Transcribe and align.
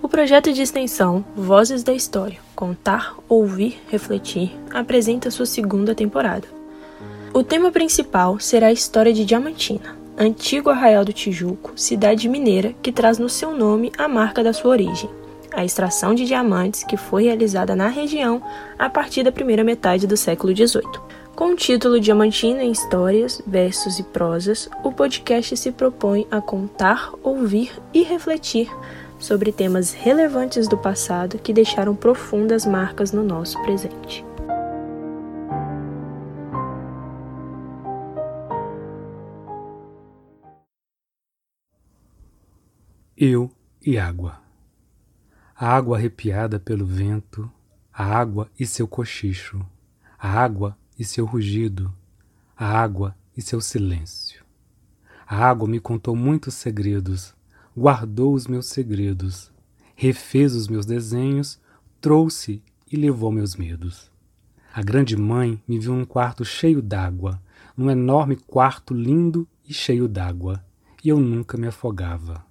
O 0.00 0.08
projeto 0.08 0.52
de 0.52 0.62
extensão 0.62 1.24
Vozes 1.34 1.82
da 1.82 1.92
História 1.92 2.38
Contar, 2.54 3.16
Ouvir, 3.28 3.80
Refletir 3.88 4.56
apresenta 4.72 5.30
sua 5.30 5.44
segunda 5.44 5.92
temporada. 5.92 6.46
O 7.34 7.42
tema 7.42 7.72
principal 7.72 8.38
será 8.38 8.68
a 8.68 8.72
história 8.72 9.12
de 9.12 9.24
Diamantina, 9.24 9.96
antigo 10.16 10.70
arraial 10.70 11.04
do 11.04 11.12
Tijuco, 11.12 11.72
cidade 11.74 12.28
mineira 12.28 12.74
que 12.80 12.92
traz 12.92 13.18
no 13.18 13.28
seu 13.28 13.52
nome 13.52 13.90
a 13.98 14.06
marca 14.06 14.42
da 14.42 14.52
sua 14.52 14.70
origem, 14.70 15.10
a 15.52 15.64
extração 15.64 16.14
de 16.14 16.24
diamantes 16.24 16.84
que 16.84 16.96
foi 16.96 17.24
realizada 17.24 17.74
na 17.74 17.88
região 17.88 18.40
a 18.78 18.88
partir 18.88 19.24
da 19.24 19.32
primeira 19.32 19.64
metade 19.64 20.06
do 20.06 20.16
século 20.16 20.54
XVIII. 20.54 21.08
Com 21.34 21.50
o 21.50 21.56
título 21.56 22.00
Diamantina 22.00 22.62
em 22.62 22.70
Histórias, 22.70 23.42
Versos 23.46 23.98
e 23.98 24.02
Prosas, 24.04 24.68
o 24.82 24.90
podcast 24.92 25.56
se 25.56 25.70
propõe 25.70 26.26
a 26.30 26.40
contar, 26.40 27.12
ouvir 27.22 27.72
e 27.92 28.02
refletir 28.02 28.68
sobre 29.18 29.52
temas 29.52 29.92
relevantes 29.92 30.68
do 30.68 30.78
passado 30.78 31.38
que 31.38 31.52
deixaram 31.52 31.94
profundas 31.94 32.64
marcas 32.64 33.12
no 33.12 33.22
nosso 33.22 33.60
presente. 33.62 34.24
Eu 43.16 43.50
e 43.84 43.98
água. 43.98 44.40
A 45.56 45.74
água 45.74 45.96
arrepiada 45.96 46.60
pelo 46.60 46.86
vento, 46.86 47.50
a 47.92 48.04
água 48.04 48.48
e 48.56 48.64
seu 48.64 48.86
cochicho, 48.86 49.66
a 50.16 50.28
água 50.28 50.78
e 50.96 51.04
seu 51.04 51.24
rugido, 51.24 51.92
a 52.56 52.64
água 52.64 53.16
e 53.36 53.42
seu 53.42 53.60
silêncio. 53.60 54.44
A 55.26 55.44
água 55.44 55.66
me 55.66 55.80
contou 55.80 56.14
muitos 56.14 56.54
segredos, 56.54 57.34
guardou 57.78 58.34
os 58.34 58.48
meus 58.48 58.66
segredos, 58.66 59.52
refez 59.94 60.52
os 60.52 60.66
meus 60.66 60.84
desenhos, 60.84 61.60
trouxe 62.00 62.60
e 62.90 62.96
levou 62.96 63.30
meus 63.30 63.54
medos. 63.54 64.10
A 64.74 64.82
grande 64.82 65.16
mãe 65.16 65.62
me 65.66 65.78
viu 65.78 65.94
num 65.94 66.04
quarto 66.04 66.44
cheio 66.44 66.82
d'água, 66.82 67.40
num 67.76 67.88
enorme 67.88 68.34
quarto 68.34 68.92
lindo 68.92 69.46
e 69.64 69.72
cheio 69.72 70.08
d'água, 70.08 70.64
e 71.04 71.08
eu 71.08 71.20
nunca 71.20 71.56
me 71.56 71.68
afogava. 71.68 72.44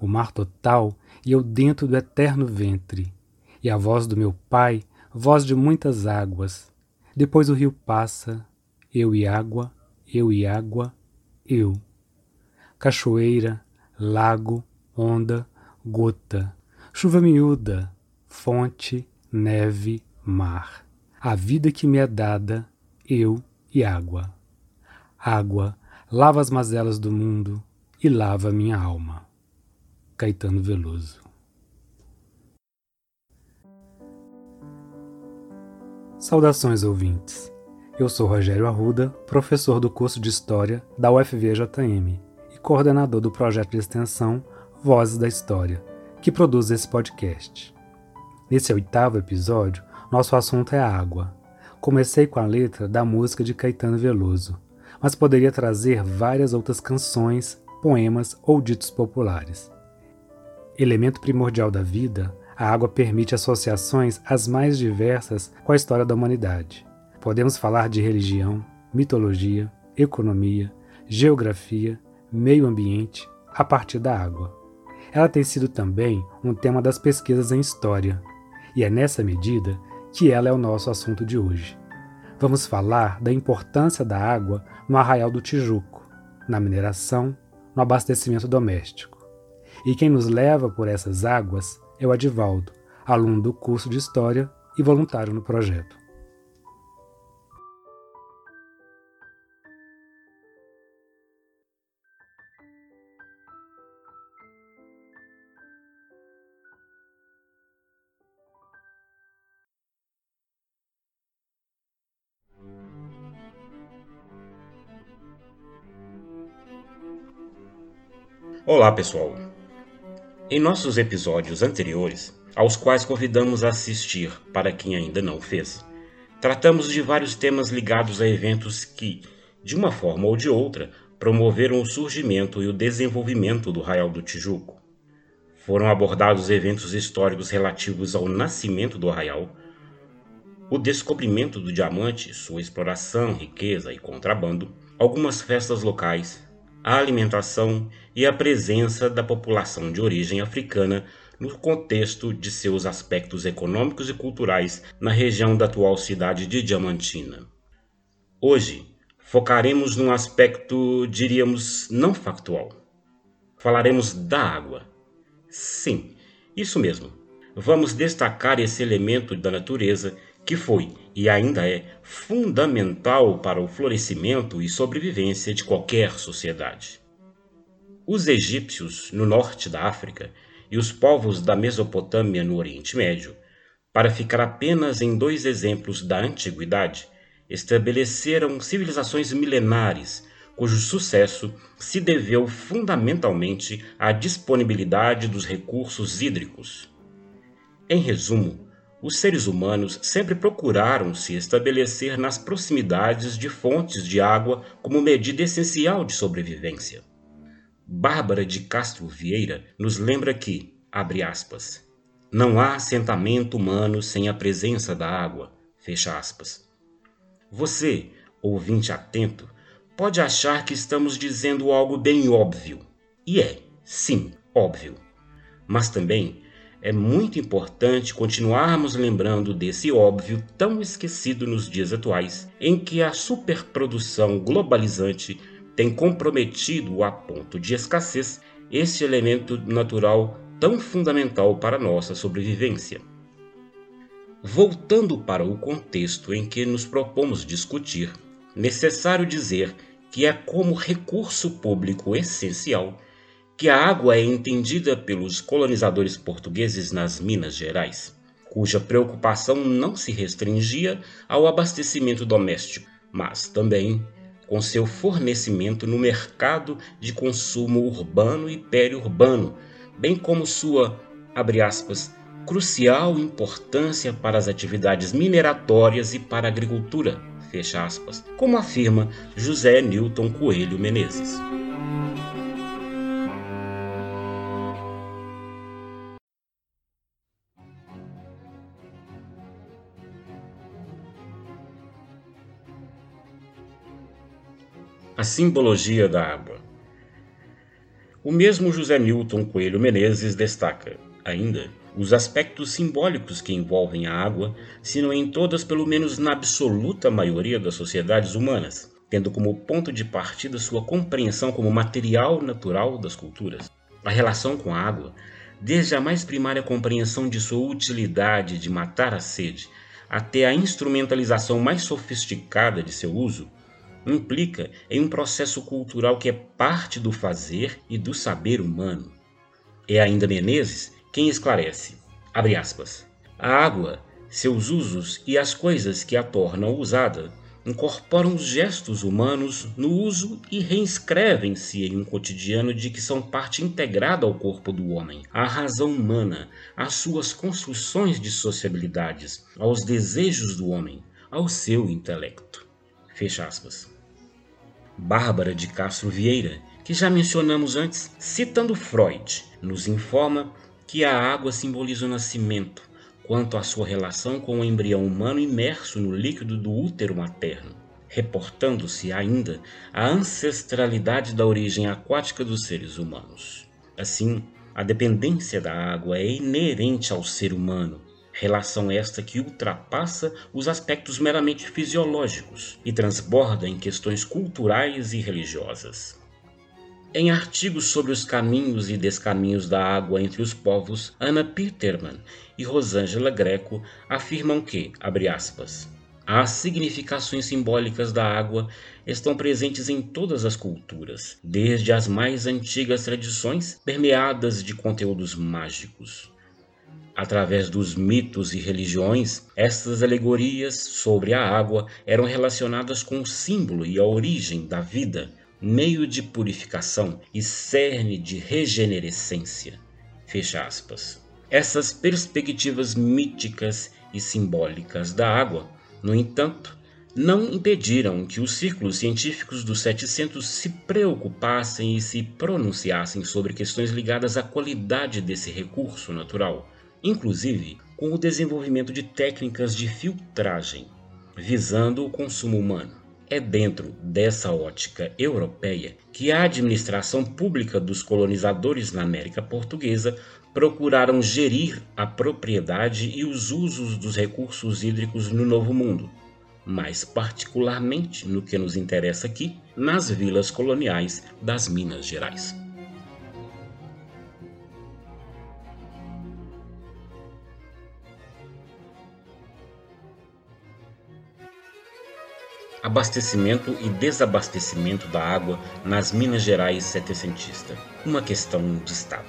O 0.00 0.06
mar 0.06 0.30
total 0.30 0.96
e 1.26 1.32
eu 1.32 1.42
dentro 1.42 1.88
do 1.88 1.96
eterno 1.96 2.46
ventre, 2.46 3.12
e 3.60 3.68
a 3.68 3.76
voz 3.76 4.06
do 4.06 4.16
meu 4.16 4.32
pai, 4.48 4.84
voz 5.12 5.44
de 5.44 5.54
muitas 5.56 6.06
águas. 6.06 6.72
Depois 7.16 7.50
o 7.50 7.54
rio 7.54 7.72
passa, 7.72 8.46
eu 8.94 9.16
e 9.16 9.26
água, 9.26 9.72
eu 10.06 10.32
e 10.32 10.46
água, 10.46 10.94
eu. 11.44 11.72
Cachoeira, 12.78 13.64
lago, 13.98 14.64
onda, 14.96 15.46
gota, 15.84 16.54
chuva 16.92 17.20
miúda, 17.20 17.92
fonte, 18.28 19.08
neve, 19.30 20.02
mar. 20.24 20.84
A 21.20 21.34
vida 21.34 21.70
que 21.70 21.86
me 21.86 21.98
é 21.98 22.06
dada, 22.06 22.68
eu 23.08 23.42
e 23.72 23.84
água. 23.84 24.32
Água, 25.18 25.76
lava 26.10 26.40
as 26.40 26.50
mazelas 26.50 26.98
do 26.98 27.10
mundo 27.10 27.62
e 28.02 28.08
lava 28.08 28.50
minha 28.50 28.76
alma. 28.76 29.26
Caetano 30.16 30.62
Veloso. 30.62 31.22
Saudações 36.18 36.82
ouvintes. 36.82 37.52
Eu 37.98 38.08
sou 38.08 38.26
Rogério 38.26 38.66
Arruda, 38.66 39.10
professor 39.26 39.78
do 39.78 39.88
curso 39.88 40.20
de 40.20 40.28
História 40.28 40.84
da 40.98 41.12
UFVJM 41.12 42.23
coordenador 42.64 43.20
do 43.20 43.30
projeto 43.30 43.72
de 43.72 43.76
extensão 43.76 44.42
Vozes 44.82 45.18
da 45.18 45.28
História, 45.28 45.84
que 46.22 46.32
produz 46.32 46.70
esse 46.70 46.88
podcast. 46.88 47.74
Nesse 48.50 48.72
oitavo 48.72 49.18
episódio, 49.18 49.84
nosso 50.10 50.34
assunto 50.34 50.74
é 50.74 50.78
água. 50.78 51.34
Comecei 51.78 52.26
com 52.26 52.40
a 52.40 52.46
letra 52.46 52.88
da 52.88 53.04
música 53.04 53.44
de 53.44 53.52
Caetano 53.52 53.98
Veloso, 53.98 54.58
mas 54.98 55.14
poderia 55.14 55.52
trazer 55.52 56.02
várias 56.02 56.54
outras 56.54 56.80
canções, 56.80 57.62
poemas 57.82 58.34
ou 58.42 58.62
ditos 58.62 58.88
populares. 58.90 59.70
Elemento 60.78 61.20
primordial 61.20 61.70
da 61.70 61.82
vida, 61.82 62.34
a 62.56 62.66
água 62.66 62.88
permite 62.88 63.34
associações 63.34 64.22
as 64.24 64.48
mais 64.48 64.78
diversas 64.78 65.52
com 65.64 65.72
a 65.72 65.76
história 65.76 66.04
da 66.04 66.14
humanidade. 66.14 66.86
Podemos 67.20 67.58
falar 67.58 67.90
de 67.90 68.00
religião, 68.00 68.64
mitologia, 68.92 69.70
economia, 69.98 70.72
geografia, 71.06 72.00
meio 72.34 72.66
ambiente 72.66 73.28
a 73.54 73.64
partir 73.64 73.98
da 73.98 74.18
água. 74.18 74.52
Ela 75.12 75.28
tem 75.28 75.44
sido 75.44 75.68
também 75.68 76.24
um 76.42 76.54
tema 76.54 76.82
das 76.82 76.98
pesquisas 76.98 77.52
em 77.52 77.60
história, 77.60 78.20
e 78.74 78.82
é 78.82 78.90
nessa 78.90 79.22
medida 79.22 79.78
que 80.12 80.30
ela 80.30 80.48
é 80.48 80.52
o 80.52 80.58
nosso 80.58 80.90
assunto 80.90 81.24
de 81.24 81.38
hoje. 81.38 81.78
Vamos 82.40 82.66
falar 82.66 83.20
da 83.20 83.32
importância 83.32 84.04
da 84.04 84.18
água 84.18 84.64
no 84.88 84.96
arraial 84.96 85.30
do 85.30 85.40
Tijuco, 85.40 86.04
na 86.48 86.58
mineração, 86.58 87.36
no 87.74 87.82
abastecimento 87.82 88.48
doméstico. 88.48 89.18
E 89.86 89.94
quem 89.94 90.08
nos 90.08 90.28
leva 90.28 90.68
por 90.68 90.88
essas 90.88 91.24
águas 91.24 91.80
é 92.00 92.06
o 92.06 92.12
Adivaldo, 92.12 92.72
aluno 93.06 93.40
do 93.40 93.52
curso 93.52 93.88
de 93.88 93.98
História 93.98 94.50
e 94.76 94.82
voluntário 94.82 95.32
no 95.32 95.42
projeto. 95.42 96.03
Olá, 118.66 118.90
pessoal. 118.90 119.34
Em 120.50 120.58
nossos 120.58 120.96
episódios 120.96 121.62
anteriores, 121.62 122.34
aos 122.56 122.76
quais 122.76 123.04
convidamos 123.04 123.62
a 123.62 123.68
assistir 123.68 124.32
para 124.54 124.72
quem 124.72 124.96
ainda 124.96 125.20
não 125.20 125.38
fez, 125.38 125.84
tratamos 126.40 126.90
de 126.90 127.02
vários 127.02 127.34
temas 127.34 127.68
ligados 127.68 128.22
a 128.22 128.26
eventos 128.26 128.82
que, 128.82 129.20
de 129.62 129.76
uma 129.76 129.92
forma 129.92 130.26
ou 130.26 130.34
de 130.34 130.48
outra, 130.48 130.90
promoveram 131.18 131.78
o 131.78 131.84
surgimento 131.84 132.62
e 132.62 132.66
o 132.66 132.72
desenvolvimento 132.72 133.70
do 133.70 133.82
Raial 133.82 134.08
do 134.08 134.22
Tijuco. 134.22 134.80
Foram 135.66 135.90
abordados 135.90 136.48
eventos 136.48 136.94
históricos 136.94 137.50
relativos 137.50 138.14
ao 138.14 138.26
nascimento 138.26 138.96
do 138.96 139.10
arraial, 139.10 139.54
o 140.70 140.78
descobrimento 140.78 141.60
do 141.60 141.70
diamante, 141.70 142.32
sua 142.32 142.62
exploração, 142.62 143.34
riqueza 143.34 143.92
e 143.92 143.98
contrabando, 143.98 144.74
algumas 144.98 145.42
festas 145.42 145.82
locais, 145.82 146.42
a 146.84 146.98
alimentação 146.98 147.88
e 148.14 148.26
a 148.26 148.32
presença 148.32 149.08
da 149.08 149.24
população 149.24 149.90
de 149.90 150.02
origem 150.02 150.42
africana 150.42 151.06
no 151.40 151.56
contexto 151.58 152.32
de 152.32 152.50
seus 152.50 152.84
aspectos 152.84 153.46
econômicos 153.46 154.10
e 154.10 154.14
culturais 154.14 154.84
na 155.00 155.10
região 155.10 155.56
da 155.56 155.64
atual 155.64 155.96
cidade 155.96 156.46
de 156.46 156.62
Diamantina. 156.62 157.48
Hoje, 158.38 158.86
focaremos 159.18 159.96
num 159.96 160.12
aspecto, 160.12 161.06
diríamos, 161.06 161.88
não 161.90 162.12
factual. 162.12 162.70
Falaremos 163.56 164.12
da 164.12 164.40
água. 164.40 164.86
Sim, 165.48 166.14
isso 166.54 166.78
mesmo. 166.78 167.10
Vamos 167.56 167.94
destacar 167.94 168.60
esse 168.60 168.82
elemento 168.82 169.34
da 169.34 169.50
natureza 169.50 170.14
que 170.44 170.56
foi 170.56 170.92
e 171.14 171.28
ainda 171.28 171.68
é 171.68 171.84
fundamental 172.02 173.38
para 173.38 173.60
o 173.60 173.68
florescimento 173.68 174.60
e 174.60 174.68
sobrevivência 174.68 175.54
de 175.54 175.64
qualquer 175.64 176.12
sociedade. 176.12 177.00
Os 178.06 178.28
egípcios 178.28 179.10
no 179.12 179.24
norte 179.24 179.68
da 179.68 179.84
África 179.84 180.30
e 180.70 180.76
os 180.76 180.92
povos 180.92 181.40
da 181.40 181.56
Mesopotâmia 181.56 182.44
no 182.44 182.56
Oriente 182.56 182.96
Médio, 182.96 183.36
para 183.92 184.10
ficar 184.10 184.40
apenas 184.40 185.00
em 185.00 185.16
dois 185.16 185.46
exemplos 185.46 186.02
da 186.02 186.20
antiguidade, 186.20 187.08
estabeleceram 187.48 188.60
civilizações 188.60 189.32
milenares 189.32 190.24
cujo 190.56 190.76
sucesso 190.76 191.52
se 191.78 192.00
deveu 192.00 192.46
fundamentalmente 192.46 193.84
à 193.98 194.12
disponibilidade 194.12 195.28
dos 195.28 195.44
recursos 195.46 196.22
hídricos. 196.22 196.92
Em 197.88 198.00
resumo, 198.00 198.63
os 199.04 199.18
seres 199.18 199.46
humanos 199.46 199.98
sempre 200.02 200.34
procuraram 200.34 201.14
se 201.14 201.34
estabelecer 201.34 202.16
nas 202.16 202.38
proximidades 202.38 203.36
de 203.36 203.50
fontes 203.50 204.02
de 204.08 204.18
água 204.18 204.64
como 204.80 205.02
medida 205.02 205.42
essencial 205.42 206.06
de 206.06 206.14
sobrevivência. 206.14 207.04
Bárbara 207.86 208.46
de 208.46 208.60
Castro 208.60 209.06
Vieira 209.06 209.62
nos 209.78 209.98
lembra 209.98 210.32
que, 210.32 210.74
abre 210.90 211.22
aspas, 211.22 211.86
não 212.32 212.58
há 212.58 212.76
assentamento 212.76 213.58
humano 213.58 214.00
sem 214.00 214.26
a 214.26 214.32
presença 214.32 214.94
da 214.94 215.06
água, 215.06 215.52
fecha 215.76 216.16
aspas. 216.16 216.66
Você, 217.52 218.10
ouvinte 218.40 218.90
atento, 218.90 219.50
pode 219.94 220.18
achar 220.18 220.64
que 220.64 220.72
estamos 220.72 221.18
dizendo 221.18 221.70
algo 221.72 221.98
bem 221.98 222.30
óbvio. 222.30 222.86
E 223.26 223.38
é, 223.38 223.58
sim, 223.84 224.32
óbvio. 224.54 224.94
Mas 225.68 225.90
também 225.90 226.43
é 226.84 226.92
muito 226.92 227.38
importante 227.38 228.12
continuarmos 228.12 228.94
lembrando 228.94 229.54
desse 229.54 229.90
óbvio 229.90 230.44
tão 230.58 230.82
esquecido 230.82 231.46
nos 231.46 231.66
dias 231.66 231.94
atuais, 231.94 232.46
em 232.60 232.78
que 232.78 233.02
a 233.02 233.10
superprodução 233.10 234.38
globalizante 234.38 235.40
tem 235.74 235.94
comprometido 235.94 237.02
a 237.02 237.10
ponto 237.10 237.58
de 237.58 237.72
escassez 237.72 238.38
esse 238.70 239.02
elemento 239.02 239.56
natural 239.56 240.38
tão 240.60 240.78
fundamental 240.78 241.56
para 241.56 241.78
nossa 241.78 242.14
sobrevivência. 242.14 243.00
Voltando 244.42 245.16
para 245.16 245.42
o 245.42 245.56
contexto 245.56 246.34
em 246.34 246.44
que 246.44 246.66
nos 246.66 246.84
propomos 246.84 247.46
discutir, 247.46 248.12
necessário 248.54 249.24
dizer 249.24 249.74
que 250.10 250.26
é 250.26 250.34
como 250.34 250.74
recurso 250.74 251.52
público 251.52 252.14
essencial 252.14 253.00
que 253.56 253.68
a 253.68 253.76
água 253.76 254.16
é 254.16 254.20
entendida 254.20 254.96
pelos 254.96 255.40
colonizadores 255.40 256.16
portugueses 256.16 256.90
nas 256.90 257.20
Minas 257.20 257.54
Gerais, 257.54 258.14
cuja 258.50 258.80
preocupação 258.80 259.56
não 259.56 259.94
se 259.94 260.10
restringia 260.10 261.00
ao 261.28 261.46
abastecimento 261.46 262.26
doméstico, 262.26 262.88
mas 263.12 263.48
também 263.48 264.04
com 264.48 264.60
seu 264.60 264.86
fornecimento 264.86 265.86
no 265.86 265.98
mercado 265.98 266.76
de 267.00 267.12
consumo 267.12 267.80
urbano 267.80 268.50
e 268.50 268.58
periurbano, 268.58 269.56
bem 269.98 270.16
como 270.16 270.46
sua, 270.46 271.00
abre 271.34 271.60
aspas, 271.60 272.14
crucial 272.44 273.18
importância 273.18 274.12
para 274.12 274.36
as 274.36 274.48
atividades 274.48 275.12
mineratórias 275.12 276.12
e 276.12 276.18
para 276.18 276.48
a 276.48 276.50
agricultura, 276.50 277.20
fecha 277.50 277.84
aspas, 277.84 278.24
como 278.36 278.56
afirma 278.56 279.08
José 279.36 279.80
Newton 279.80 280.30
Coelho 280.30 280.78
Menezes. 280.78 281.38
A 295.24 295.26
simbologia 295.26 296.06
da 296.06 296.22
água. 296.22 296.56
O 298.22 298.30
mesmo 298.30 298.70
José 298.70 298.98
Newton 298.98 299.46
Coelho 299.46 299.80
Menezes 299.80 300.34
destaca, 300.34 300.98
ainda, 301.24 301.70
os 301.96 302.12
aspectos 302.12 302.72
simbólicos 302.72 303.40
que 303.40 303.54
envolvem 303.54 304.06
a 304.06 304.12
água, 304.12 304.54
se 304.82 305.00
não 305.00 305.14
em 305.14 305.30
todas, 305.30 305.64
pelo 305.64 305.86
menos 305.86 306.18
na 306.18 306.32
absoluta 306.32 307.10
maioria 307.10 307.58
das 307.58 307.74
sociedades 307.74 308.34
humanas, 308.34 308.94
tendo 309.08 309.30
como 309.30 309.60
ponto 309.60 309.90
de 309.90 310.04
partida 310.04 310.58
sua 310.58 310.84
compreensão 310.84 311.50
como 311.50 311.70
material 311.70 312.42
natural 312.42 312.98
das 312.98 313.16
culturas. 313.16 313.70
A 314.04 314.10
relação 314.10 314.58
com 314.58 314.74
a 314.74 314.78
água, 314.78 315.14
desde 315.58 315.94
a 315.94 316.02
mais 316.02 316.22
primária 316.22 316.62
compreensão 316.62 317.30
de 317.30 317.40
sua 317.40 317.66
utilidade 317.66 318.58
de 318.58 318.68
matar 318.68 319.14
a 319.14 319.20
sede, 319.20 319.70
até 320.06 320.44
a 320.44 320.52
instrumentalização 320.52 321.58
mais 321.60 321.80
sofisticada 321.80 322.82
de 322.82 322.92
seu 322.92 323.10
uso, 323.10 323.50
implica 324.06 324.70
em 324.90 325.00
um 325.00 325.08
processo 325.08 325.62
cultural 325.62 326.18
que 326.18 326.28
é 326.28 326.32
parte 326.32 326.98
do 327.00 327.12
fazer 327.12 327.78
e 327.88 327.96
do 327.96 328.12
saber 328.12 328.60
humano. 328.60 329.12
É 329.88 330.00
ainda 330.00 330.26
Menezes 330.26 330.92
quem 331.12 331.28
esclarece, 331.28 331.96
abre 332.32 332.56
aspas, 332.56 333.06
a 333.38 333.48
água, 333.48 334.00
seus 334.28 334.70
usos 334.70 335.22
e 335.26 335.38
as 335.38 335.54
coisas 335.54 336.02
que 336.02 336.16
a 336.16 336.22
tornam 336.22 336.74
usada 336.74 337.32
incorporam 337.66 338.34
os 338.34 338.44
gestos 338.44 339.02
humanos 339.02 339.68
no 339.76 339.90
uso 339.90 340.40
e 340.50 340.60
reinscrevem-se 340.60 341.84
em 341.84 341.96
um 341.96 342.04
cotidiano 342.04 342.74
de 342.74 342.90
que 342.90 343.00
são 343.00 343.22
parte 343.22 343.64
integrada 343.64 344.26
ao 344.26 344.34
corpo 344.34 344.72
do 344.72 344.88
homem, 344.88 345.22
à 345.32 345.46
razão 345.46 345.90
humana, 345.90 346.48
às 346.76 346.94
suas 346.94 347.32
construções 347.32 348.20
de 348.20 348.30
sociabilidades, 348.30 349.46
aos 349.58 349.84
desejos 349.84 350.56
do 350.56 350.68
homem, 350.68 351.02
ao 351.30 351.48
seu 351.48 351.88
intelecto. 351.88 352.66
Fecha 353.14 353.46
aspas. 353.46 353.93
Bárbara 354.96 355.54
de 355.54 355.66
Castro 355.66 356.08
Vieira, 356.08 356.60
que 356.84 356.94
já 356.94 357.10
mencionamos 357.10 357.76
antes, 357.76 358.14
citando 358.18 358.74
Freud, 358.74 359.44
nos 359.60 359.88
informa 359.88 360.52
que 360.86 361.04
a 361.04 361.18
água 361.18 361.50
simboliza 361.50 362.06
o 362.06 362.08
nascimento, 362.08 362.82
quanto 363.24 363.56
à 363.56 363.62
sua 363.62 363.86
relação 363.86 364.38
com 364.38 364.60
o 364.60 364.64
embrião 364.64 365.04
humano 365.04 365.40
imerso 365.40 365.98
no 365.98 366.14
líquido 366.14 366.56
do 366.56 366.70
útero 366.70 367.16
materno, 367.16 367.74
reportando-se 368.08 369.12
ainda 369.12 369.60
a 369.92 370.06
ancestralidade 370.06 371.34
da 371.34 371.46
origem 371.46 371.86
aquática 371.86 372.44
dos 372.44 372.66
seres 372.66 372.98
humanos. 372.98 373.66
Assim, 373.98 374.44
a 374.74 374.82
dependência 374.82 375.60
da 375.60 375.72
água 375.72 376.18
é 376.18 376.26
inerente 376.26 377.12
ao 377.12 377.24
ser 377.24 377.52
humano, 377.52 378.00
relação 378.34 378.90
esta 378.90 379.22
que 379.22 379.38
ultrapassa 379.38 380.34
os 380.52 380.66
aspectos 380.66 381.20
meramente 381.20 381.70
fisiológicos 381.70 382.80
e 382.84 382.92
transborda 382.92 383.68
em 383.68 383.78
questões 383.78 384.24
culturais 384.24 385.12
e 385.12 385.20
religiosas. 385.20 386.18
Em 387.14 387.30
artigos 387.30 387.84
sobre 387.84 388.10
os 388.10 388.24
caminhos 388.24 388.90
e 388.90 388.96
descaminhos 388.96 389.68
da 389.68 389.84
água 389.84 390.20
entre 390.20 390.42
os 390.42 390.52
povos, 390.52 391.14
Anna 391.20 391.44
Peterman 391.44 392.20
e 392.58 392.64
Rosângela 392.64 393.30
Greco 393.30 393.80
afirmam 394.08 394.60
que, 394.60 394.92
abre 394.98 395.28
aspas, 395.28 395.88
as 396.26 396.50
significações 396.50 397.44
simbólicas 397.44 398.12
da 398.12 398.26
água 398.26 398.68
estão 399.06 399.36
presentes 399.36 399.88
em 399.88 400.02
todas 400.02 400.44
as 400.44 400.56
culturas, 400.56 401.38
desde 401.44 401.92
as 401.92 402.08
mais 402.08 402.46
antigas 402.48 403.04
tradições 403.04 403.80
permeadas 403.84 404.64
de 404.64 404.74
conteúdos 404.74 405.36
mágicos. 405.36 406.33
Através 407.16 407.70
dos 407.70 407.94
mitos 407.94 408.52
e 408.54 408.58
religiões, 408.58 409.46
estas 409.54 410.02
alegorias 410.02 410.74
sobre 410.74 411.32
a 411.32 411.40
água 411.40 411.86
eram 412.04 412.24
relacionadas 412.24 413.04
com 413.04 413.20
o 413.20 413.26
símbolo 413.26 413.86
e 413.86 414.00
a 414.00 414.04
origem 414.04 414.66
da 414.66 414.80
vida, 414.80 415.30
meio 415.60 416.08
de 416.08 416.24
purificação 416.24 417.20
e 417.32 417.40
cerne 417.40 418.18
de 418.18 418.38
regenerescência. 418.38 419.78
Fecha 420.26 420.66
aspas. 420.66 421.22
Essas 421.48 421.92
perspectivas 421.92 422.96
míticas 422.96 423.92
e 424.12 424.20
simbólicas 424.20 425.12
da 425.12 425.28
água, 425.28 425.70
no 426.02 426.12
entanto, 426.16 426.76
não 427.14 427.44
impediram 427.44 428.26
que 428.26 428.40
os 428.40 428.54
círculos 428.54 428.96
científicos 428.96 429.62
dos 429.62 429.80
700 429.82 430.44
se 430.44 430.68
preocupassem 430.68 431.96
e 431.96 432.00
se 432.00 432.24
pronunciassem 432.24 433.22
sobre 433.22 433.54
questões 433.54 433.92
ligadas 433.92 434.36
à 434.36 434.42
qualidade 434.42 435.20
desse 435.20 435.52
recurso 435.52 436.12
natural 436.12 436.68
inclusive 437.04 437.76
com 437.98 438.12
o 438.12 438.18
desenvolvimento 438.18 438.92
de 438.92 439.02
técnicas 439.02 439.76
de 439.76 439.86
filtragem, 439.86 440.86
visando 441.36 442.04
o 442.04 442.10
consumo 442.10 442.58
humano. 442.58 442.92
É 443.28 443.38
dentro 443.38 443.94
dessa 444.02 444.52
ótica 444.52 445.12
europeia 445.18 445.96
que 446.12 446.32
a 446.32 446.42
administração 446.42 447.24
pública 447.24 447.78
dos 447.78 448.02
colonizadores 448.02 448.92
na 448.92 449.02
América 449.02 449.42
Portuguesa 449.42 450.16
procuraram 450.52 451.20
gerir 451.20 451.82
a 451.96 452.06
propriedade 452.06 453.10
e 453.14 453.24
os 453.24 453.50
usos 453.50 453.98
dos 453.98 454.16
recursos 454.16 454.82
hídricos 454.82 455.30
no 455.30 455.44
Novo 455.44 455.74
Mundo, 455.74 456.08
mais 456.64 457.04
particularmente 457.04 458.26
no 458.26 458.40
que 458.40 458.56
nos 458.56 458.76
interessa 458.76 459.26
aqui, 459.26 459.56
nas 459.76 460.10
vilas 460.10 460.50
coloniais 460.50 461.24
das 461.42 461.68
Minas 461.68 462.06
Gerais. 462.06 462.63
Abastecimento 472.84 473.74
e 473.80 473.88
desabastecimento 473.88 475.08
da 475.08 475.18
água 475.18 475.58
nas 475.86 476.12
Minas 476.12 476.42
Gerais 476.42 476.84
setecentista, 476.84 477.74
uma 478.04 478.20
questão 478.20 478.76
de 478.84 478.92
Estado. 478.92 479.24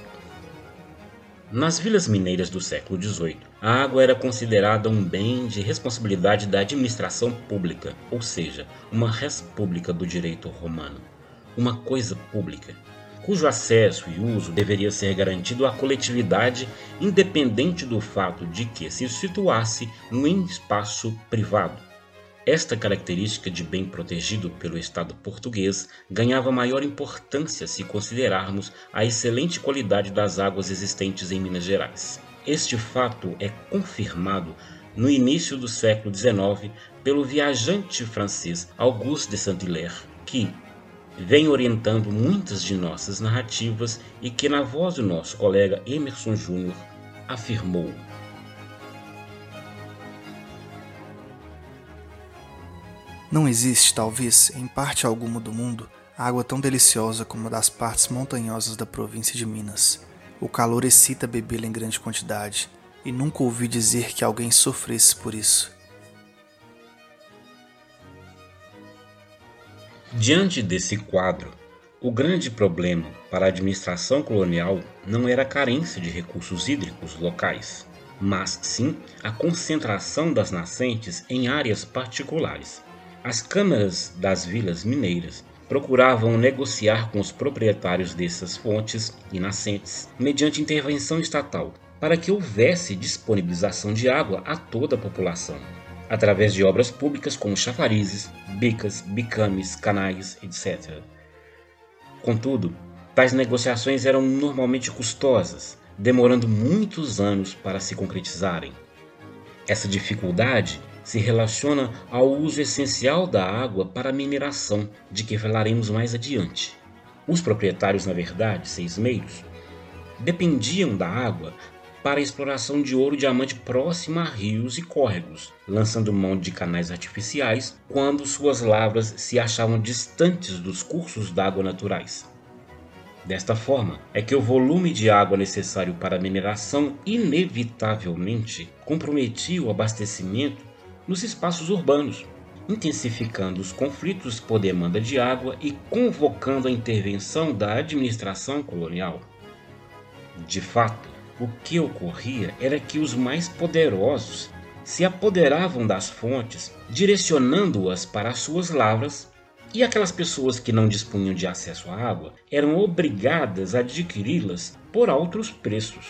Nas 1.49 1.79
vilas 1.79 2.05
mineiras 2.05 2.49
do 2.49 2.59
século 2.59 3.01
XVIII, 3.01 3.37
a 3.61 3.81
água 3.81 4.03
era 4.03 4.13
considerada 4.13 4.89
um 4.89 5.01
bem 5.01 5.47
de 5.47 5.61
responsabilidade 5.61 6.47
da 6.47 6.59
administração 6.59 7.31
pública, 7.31 7.93
ou 8.11 8.21
seja, 8.21 8.67
uma 8.91 9.09
res 9.09 9.39
pública 9.39 9.93
do 9.93 10.05
direito 10.05 10.49
romano, 10.49 10.99
uma 11.55 11.77
coisa 11.77 12.17
pública, 12.33 12.75
cujo 13.25 13.47
acesso 13.47 14.09
e 14.09 14.19
uso 14.19 14.51
deveria 14.51 14.91
ser 14.91 15.13
garantido 15.13 15.65
à 15.65 15.71
coletividade, 15.71 16.67
independente 16.99 17.85
do 17.85 18.01
fato 18.01 18.45
de 18.47 18.65
que 18.65 18.91
se 18.91 19.07
situasse 19.07 19.89
no 20.11 20.27
espaço 20.27 21.17
privado, 21.29 21.84
esta 22.45 22.77
característica 22.77 23.49
de 23.49 23.63
bem 23.63 23.85
protegido 23.85 24.51
pelo 24.51 24.77
Estado 24.77 25.15
português 25.15 25.89
ganhava 26.09 26.51
maior 26.51 26.83
importância 26.83 27.65
se 27.65 27.83
considerarmos 27.83 28.71
a 28.93 29.03
excelente 29.03 29.59
qualidade 29.59 30.11
das 30.11 30.37
águas 30.37 30.69
existentes 30.69 31.31
em 31.31 31.39
Minas 31.39 31.63
Gerais. 31.63 32.21
Este 32.45 32.77
fato 32.77 33.35
é 33.39 33.49
confirmado 33.71 34.55
no 34.95 35.09
início 35.09 35.57
do 35.57 35.67
século 35.67 36.13
XIX 36.13 36.71
pelo 37.03 37.25
viajante 37.25 38.05
francês 38.05 38.69
Auguste 38.77 39.31
de 39.31 39.37
Saint-Hilaire, 39.37 39.95
que 40.23 40.47
vem 41.17 41.47
orientando 41.47 42.11
muitas 42.11 42.61
de 42.61 42.75
nossas 42.75 43.19
narrativas 43.19 43.99
e 44.21 44.29
que, 44.29 44.47
na 44.47 44.61
voz 44.61 44.95
do 44.95 45.03
nosso 45.03 45.35
colega 45.37 45.81
Emerson 45.87 46.35
Júnior, 46.35 46.75
afirmou: 47.27 47.91
Não 53.31 53.47
existe, 53.47 53.93
talvez, 53.93 54.51
em 54.55 54.67
parte 54.67 55.05
alguma 55.05 55.39
do 55.39 55.51
mundo, 55.51 55.89
água 56.17 56.43
tão 56.43 56.59
deliciosa 56.59 57.25
como 57.25 57.47
a 57.47 57.49
das 57.49 57.69
partes 57.69 58.07
montanhosas 58.07 58.75
da 58.75 58.85
província 58.85 59.35
de 59.35 59.45
Minas. 59.45 60.05
O 60.39 60.47
calor 60.47 60.85
excita 60.85 61.25
bebê-la 61.25 61.65
em 61.65 61.71
grande 61.71 61.99
quantidade, 61.99 62.69
e 63.03 63.11
nunca 63.11 63.43
ouvi 63.43 63.67
dizer 63.67 64.13
que 64.13 64.23
alguém 64.23 64.49
sofresse 64.51 65.15
por 65.15 65.33
isso. 65.33 65.71
Diante 70.13 70.61
desse 70.63 70.95
quadro, 70.97 71.51
o 71.99 72.11
grande 72.11 72.49
problema 72.49 73.09
para 73.29 73.45
a 73.45 73.49
administração 73.49 74.21
colonial 74.21 74.79
não 75.05 75.27
era 75.27 75.41
a 75.41 75.45
carência 75.45 75.99
de 75.99 76.09
recursos 76.09 76.69
hídricos 76.69 77.19
locais, 77.19 77.85
mas 78.21 78.59
sim 78.61 78.95
a 79.23 79.31
concentração 79.31 80.31
das 80.31 80.51
nascentes 80.51 81.25
em 81.29 81.47
áreas 81.47 81.83
particulares. 81.83 82.84
As 83.25 83.41
câmaras 83.41 84.13
das 84.17 84.45
vilas 84.45 84.85
mineiras 84.85 85.43
procuravam 85.67 86.37
negociar 86.37 87.09
com 87.09 87.19
os 87.19 87.31
proprietários 87.31 88.13
dessas 88.13 88.55
fontes 88.55 89.17
e 89.33 89.39
nascentes 89.39 90.07
mediante 90.19 90.61
intervenção 90.61 91.19
estatal, 91.19 91.73
para 91.99 92.17
que 92.17 92.31
houvesse 92.31 92.95
disponibilização 92.95 93.95
de 93.95 94.07
água 94.07 94.43
a 94.45 94.55
toda 94.55 94.95
a 94.95 94.99
população, 94.99 95.57
através 96.07 96.53
de 96.53 96.63
obras 96.63 96.91
públicas 96.91 97.35
como 97.35 97.57
chafarizes, 97.57 98.29
bicas, 98.59 99.01
bicames, 99.01 99.75
canais, 99.75 100.37
etc. 100.43 100.99
Contudo, 102.21 102.75
tais 103.15 103.33
negociações 103.33 104.05
eram 104.05 104.21
normalmente 104.21 104.91
custosas, 104.91 105.79
demorando 105.97 106.47
muitos 106.47 107.19
anos 107.19 107.55
para 107.55 107.79
se 107.79 107.95
concretizarem. 107.95 108.71
Essa 109.67 109.87
dificuldade 109.87 110.79
se 111.05 111.19
relaciona 111.19 111.91
ao 112.09 112.29
uso 112.29 112.59
essencial 112.59 113.27
da 113.27 113.45
água 113.45 113.85
para 113.85 114.09
a 114.09 114.13
mineração, 114.13 114.89
de 115.09 115.23
que 115.23 115.37
falaremos 115.37 115.89
mais 115.89 116.15
adiante. 116.15 116.75
Os 117.27 117.39
proprietários, 117.39 118.05
na 118.07 118.13
verdade, 118.13 118.67
seismeiros, 118.67 119.45
dependiam 120.19 120.97
da 120.97 121.07
água 121.07 121.53
para 122.03 122.19
a 122.19 122.23
exploração 122.23 122.81
de 122.81 122.95
ouro 122.95 123.15
e 123.15 123.19
diamante 123.19 123.55
próxima 123.55 124.21
a 124.21 124.25
rios 124.25 124.77
e 124.77 124.81
córregos, 124.81 125.53
lançando 125.67 126.11
mão 126.11 126.37
de 126.37 126.51
canais 126.51 126.91
artificiais 126.91 127.77
quando 127.87 128.25
suas 128.25 128.61
lavras 128.61 129.13
se 129.17 129.39
achavam 129.39 129.79
distantes 129.79 130.59
dos 130.59 130.83
cursos 130.83 131.31
d'água 131.31 131.63
naturais. 131.63 132.27
Desta 133.23 133.55
forma, 133.55 133.99
é 134.13 134.21
que 134.21 134.35
o 134.35 134.41
volume 134.41 134.93
de 134.93 135.09
água 135.09 135.35
necessário 135.35 135.95
para 135.95 136.15
a 136.15 136.19
mineração 136.19 136.95
inevitavelmente 137.07 138.69
comprometia 138.85 139.63
o 139.63 139.71
abastecimento 139.71 140.74
nos 141.07 141.23
espaços 141.23 141.69
urbanos, 141.69 142.25
intensificando 142.67 143.61
os 143.61 143.71
conflitos 143.71 144.39
por 144.39 144.59
demanda 144.59 144.99
de 144.99 145.19
água 145.19 145.55
e 145.61 145.71
convocando 145.89 146.67
a 146.67 146.71
intervenção 146.71 147.53
da 147.53 147.73
administração 147.73 148.63
colonial. 148.63 149.21
De 150.47 150.59
fato, 150.59 151.09
o 151.39 151.47
que 151.63 151.79
ocorria 151.79 152.53
era 152.59 152.79
que 152.79 152.99
os 152.99 153.13
mais 153.13 153.47
poderosos 153.47 154.49
se 154.83 155.03
apoderavam 155.03 155.85
das 155.85 156.09
fontes, 156.09 156.71
direcionando-as 156.89 158.05
para 158.05 158.33
suas 158.33 158.69
lavras, 158.69 159.31
e 159.73 159.83
aquelas 159.83 160.11
pessoas 160.11 160.59
que 160.59 160.71
não 160.71 160.87
dispunham 160.87 161.33
de 161.33 161.45
acesso 161.45 161.89
à 161.89 161.95
água 161.95 162.33
eram 162.49 162.77
obrigadas 162.77 163.75
a 163.75 163.79
adquiri-las 163.79 164.77
por 164.93 165.09
altos 165.09 165.51
preços. 165.51 166.05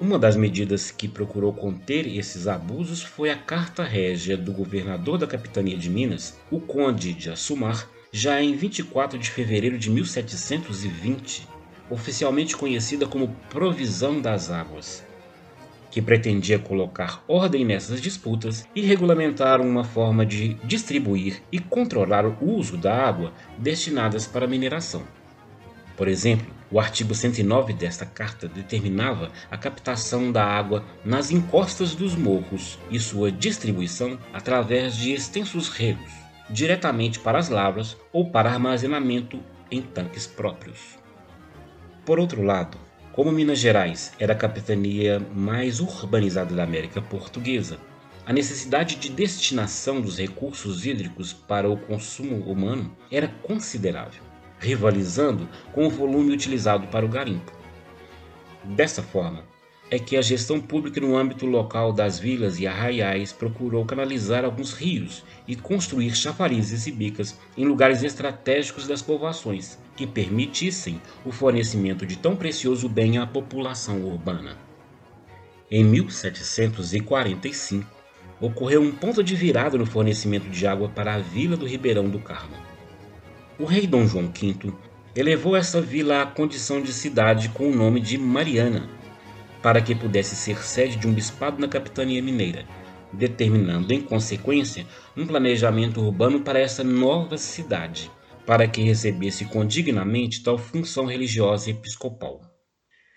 Uma 0.00 0.18
das 0.18 0.34
medidas 0.34 0.90
que 0.90 1.06
procurou 1.06 1.52
conter 1.52 2.06
esses 2.06 2.48
abusos 2.48 3.02
foi 3.02 3.28
a 3.28 3.36
Carta 3.36 3.84
Régia 3.84 4.34
do 4.34 4.50
governador 4.50 5.18
da 5.18 5.26
capitania 5.26 5.76
de 5.76 5.90
Minas, 5.90 6.38
o 6.50 6.58
Conde 6.58 7.12
de 7.12 7.28
Assumar, 7.28 7.86
já 8.10 8.40
em 8.42 8.56
24 8.56 9.18
de 9.18 9.30
fevereiro 9.30 9.78
de 9.78 9.90
1720, 9.90 11.46
oficialmente 11.90 12.56
conhecida 12.56 13.06
como 13.06 13.36
Provisão 13.50 14.22
das 14.22 14.50
Águas, 14.50 15.04
que 15.90 16.00
pretendia 16.00 16.58
colocar 16.58 17.22
ordem 17.28 17.62
nessas 17.62 18.00
disputas 18.00 18.66
e 18.74 18.80
regulamentar 18.80 19.60
uma 19.60 19.84
forma 19.84 20.24
de 20.24 20.54
distribuir 20.64 21.42
e 21.52 21.58
controlar 21.58 22.24
o 22.24 22.36
uso 22.42 22.78
da 22.78 23.06
água 23.06 23.34
destinadas 23.58 24.26
para 24.26 24.48
mineração. 24.48 25.02
Por 25.94 26.08
exemplo, 26.08 26.59
o 26.70 26.78
artigo 26.78 27.14
109 27.14 27.72
desta 27.72 28.06
carta 28.06 28.46
determinava 28.46 29.32
a 29.50 29.56
captação 29.56 30.30
da 30.30 30.44
água 30.44 30.84
nas 31.04 31.30
encostas 31.32 31.94
dos 31.94 32.14
morros 32.14 32.78
e 32.90 33.00
sua 33.00 33.32
distribuição 33.32 34.16
através 34.32 34.94
de 34.94 35.12
extensos 35.12 35.68
regos, 35.68 36.12
diretamente 36.48 37.18
para 37.18 37.38
as 37.38 37.48
lavras 37.48 37.96
ou 38.12 38.30
para 38.30 38.50
armazenamento 38.50 39.40
em 39.70 39.82
tanques 39.82 40.26
próprios. 40.26 40.98
Por 42.04 42.20
outro 42.20 42.42
lado, 42.42 42.78
como 43.12 43.32
Minas 43.32 43.58
Gerais 43.58 44.12
era 44.20 44.32
a 44.32 44.36
capitania 44.36 45.20
mais 45.34 45.80
urbanizada 45.80 46.54
da 46.54 46.62
América 46.62 47.02
Portuguesa, 47.02 47.78
a 48.24 48.32
necessidade 48.32 48.94
de 48.94 49.10
destinação 49.10 50.00
dos 50.00 50.18
recursos 50.18 50.86
hídricos 50.86 51.32
para 51.32 51.68
o 51.68 51.76
consumo 51.76 52.36
humano 52.44 52.96
era 53.10 53.26
considerável 53.42 54.29
rivalizando 54.60 55.48
com 55.72 55.86
o 55.86 55.90
volume 55.90 56.32
utilizado 56.32 56.86
para 56.86 57.04
o 57.04 57.08
garimpo. 57.08 57.52
Dessa 58.62 59.02
forma, 59.02 59.42
é 59.90 59.98
que 59.98 60.16
a 60.16 60.22
gestão 60.22 60.60
pública 60.60 61.00
no 61.00 61.16
âmbito 61.16 61.46
local 61.46 61.92
das 61.92 62.18
vilas 62.18 62.60
e 62.60 62.66
arraiais 62.66 63.32
procurou 63.32 63.84
canalizar 63.84 64.44
alguns 64.44 64.72
rios 64.72 65.24
e 65.48 65.56
construir 65.56 66.14
chafarizes 66.14 66.86
e 66.86 66.92
bicas 66.92 67.36
em 67.58 67.64
lugares 67.64 68.04
estratégicos 68.04 68.86
das 68.86 69.02
povoações 69.02 69.76
que 69.96 70.06
permitissem 70.06 71.00
o 71.24 71.32
fornecimento 71.32 72.06
de 72.06 72.16
tão 72.16 72.36
precioso 72.36 72.88
bem 72.88 73.18
à 73.18 73.26
população 73.26 74.04
urbana. 74.04 74.56
Em 75.68 75.82
1745, 75.82 77.84
ocorreu 78.40 78.80
um 78.80 78.92
ponto 78.92 79.24
de 79.24 79.34
virada 79.34 79.76
no 79.76 79.86
fornecimento 79.86 80.48
de 80.48 80.66
água 80.66 80.88
para 80.88 81.14
a 81.14 81.18
vila 81.18 81.56
do 81.56 81.66
Ribeirão 81.66 82.08
do 82.08 82.20
Carmo. 82.20 82.69
O 83.60 83.66
rei 83.66 83.86
Dom 83.86 84.06
João 84.06 84.32
V 84.32 84.72
elevou 85.14 85.54
essa 85.54 85.82
vila 85.82 86.22
à 86.22 86.26
condição 86.26 86.80
de 86.80 86.94
cidade 86.94 87.50
com 87.50 87.70
o 87.70 87.76
nome 87.76 88.00
de 88.00 88.16
Mariana, 88.16 88.88
para 89.62 89.82
que 89.82 89.94
pudesse 89.94 90.34
ser 90.34 90.64
sede 90.64 90.96
de 90.96 91.06
um 91.06 91.12
bispado 91.12 91.60
na 91.60 91.68
capitania 91.68 92.22
mineira, 92.22 92.64
determinando 93.12 93.92
em 93.92 94.00
consequência 94.00 94.86
um 95.14 95.26
planejamento 95.26 96.00
urbano 96.00 96.40
para 96.40 96.58
essa 96.58 96.82
nova 96.82 97.36
cidade, 97.36 98.10
para 98.46 98.66
que 98.66 98.80
recebesse 98.80 99.44
condignamente 99.44 100.42
tal 100.42 100.56
função 100.56 101.04
religiosa 101.04 101.68
e 101.68 101.74
episcopal. 101.74 102.40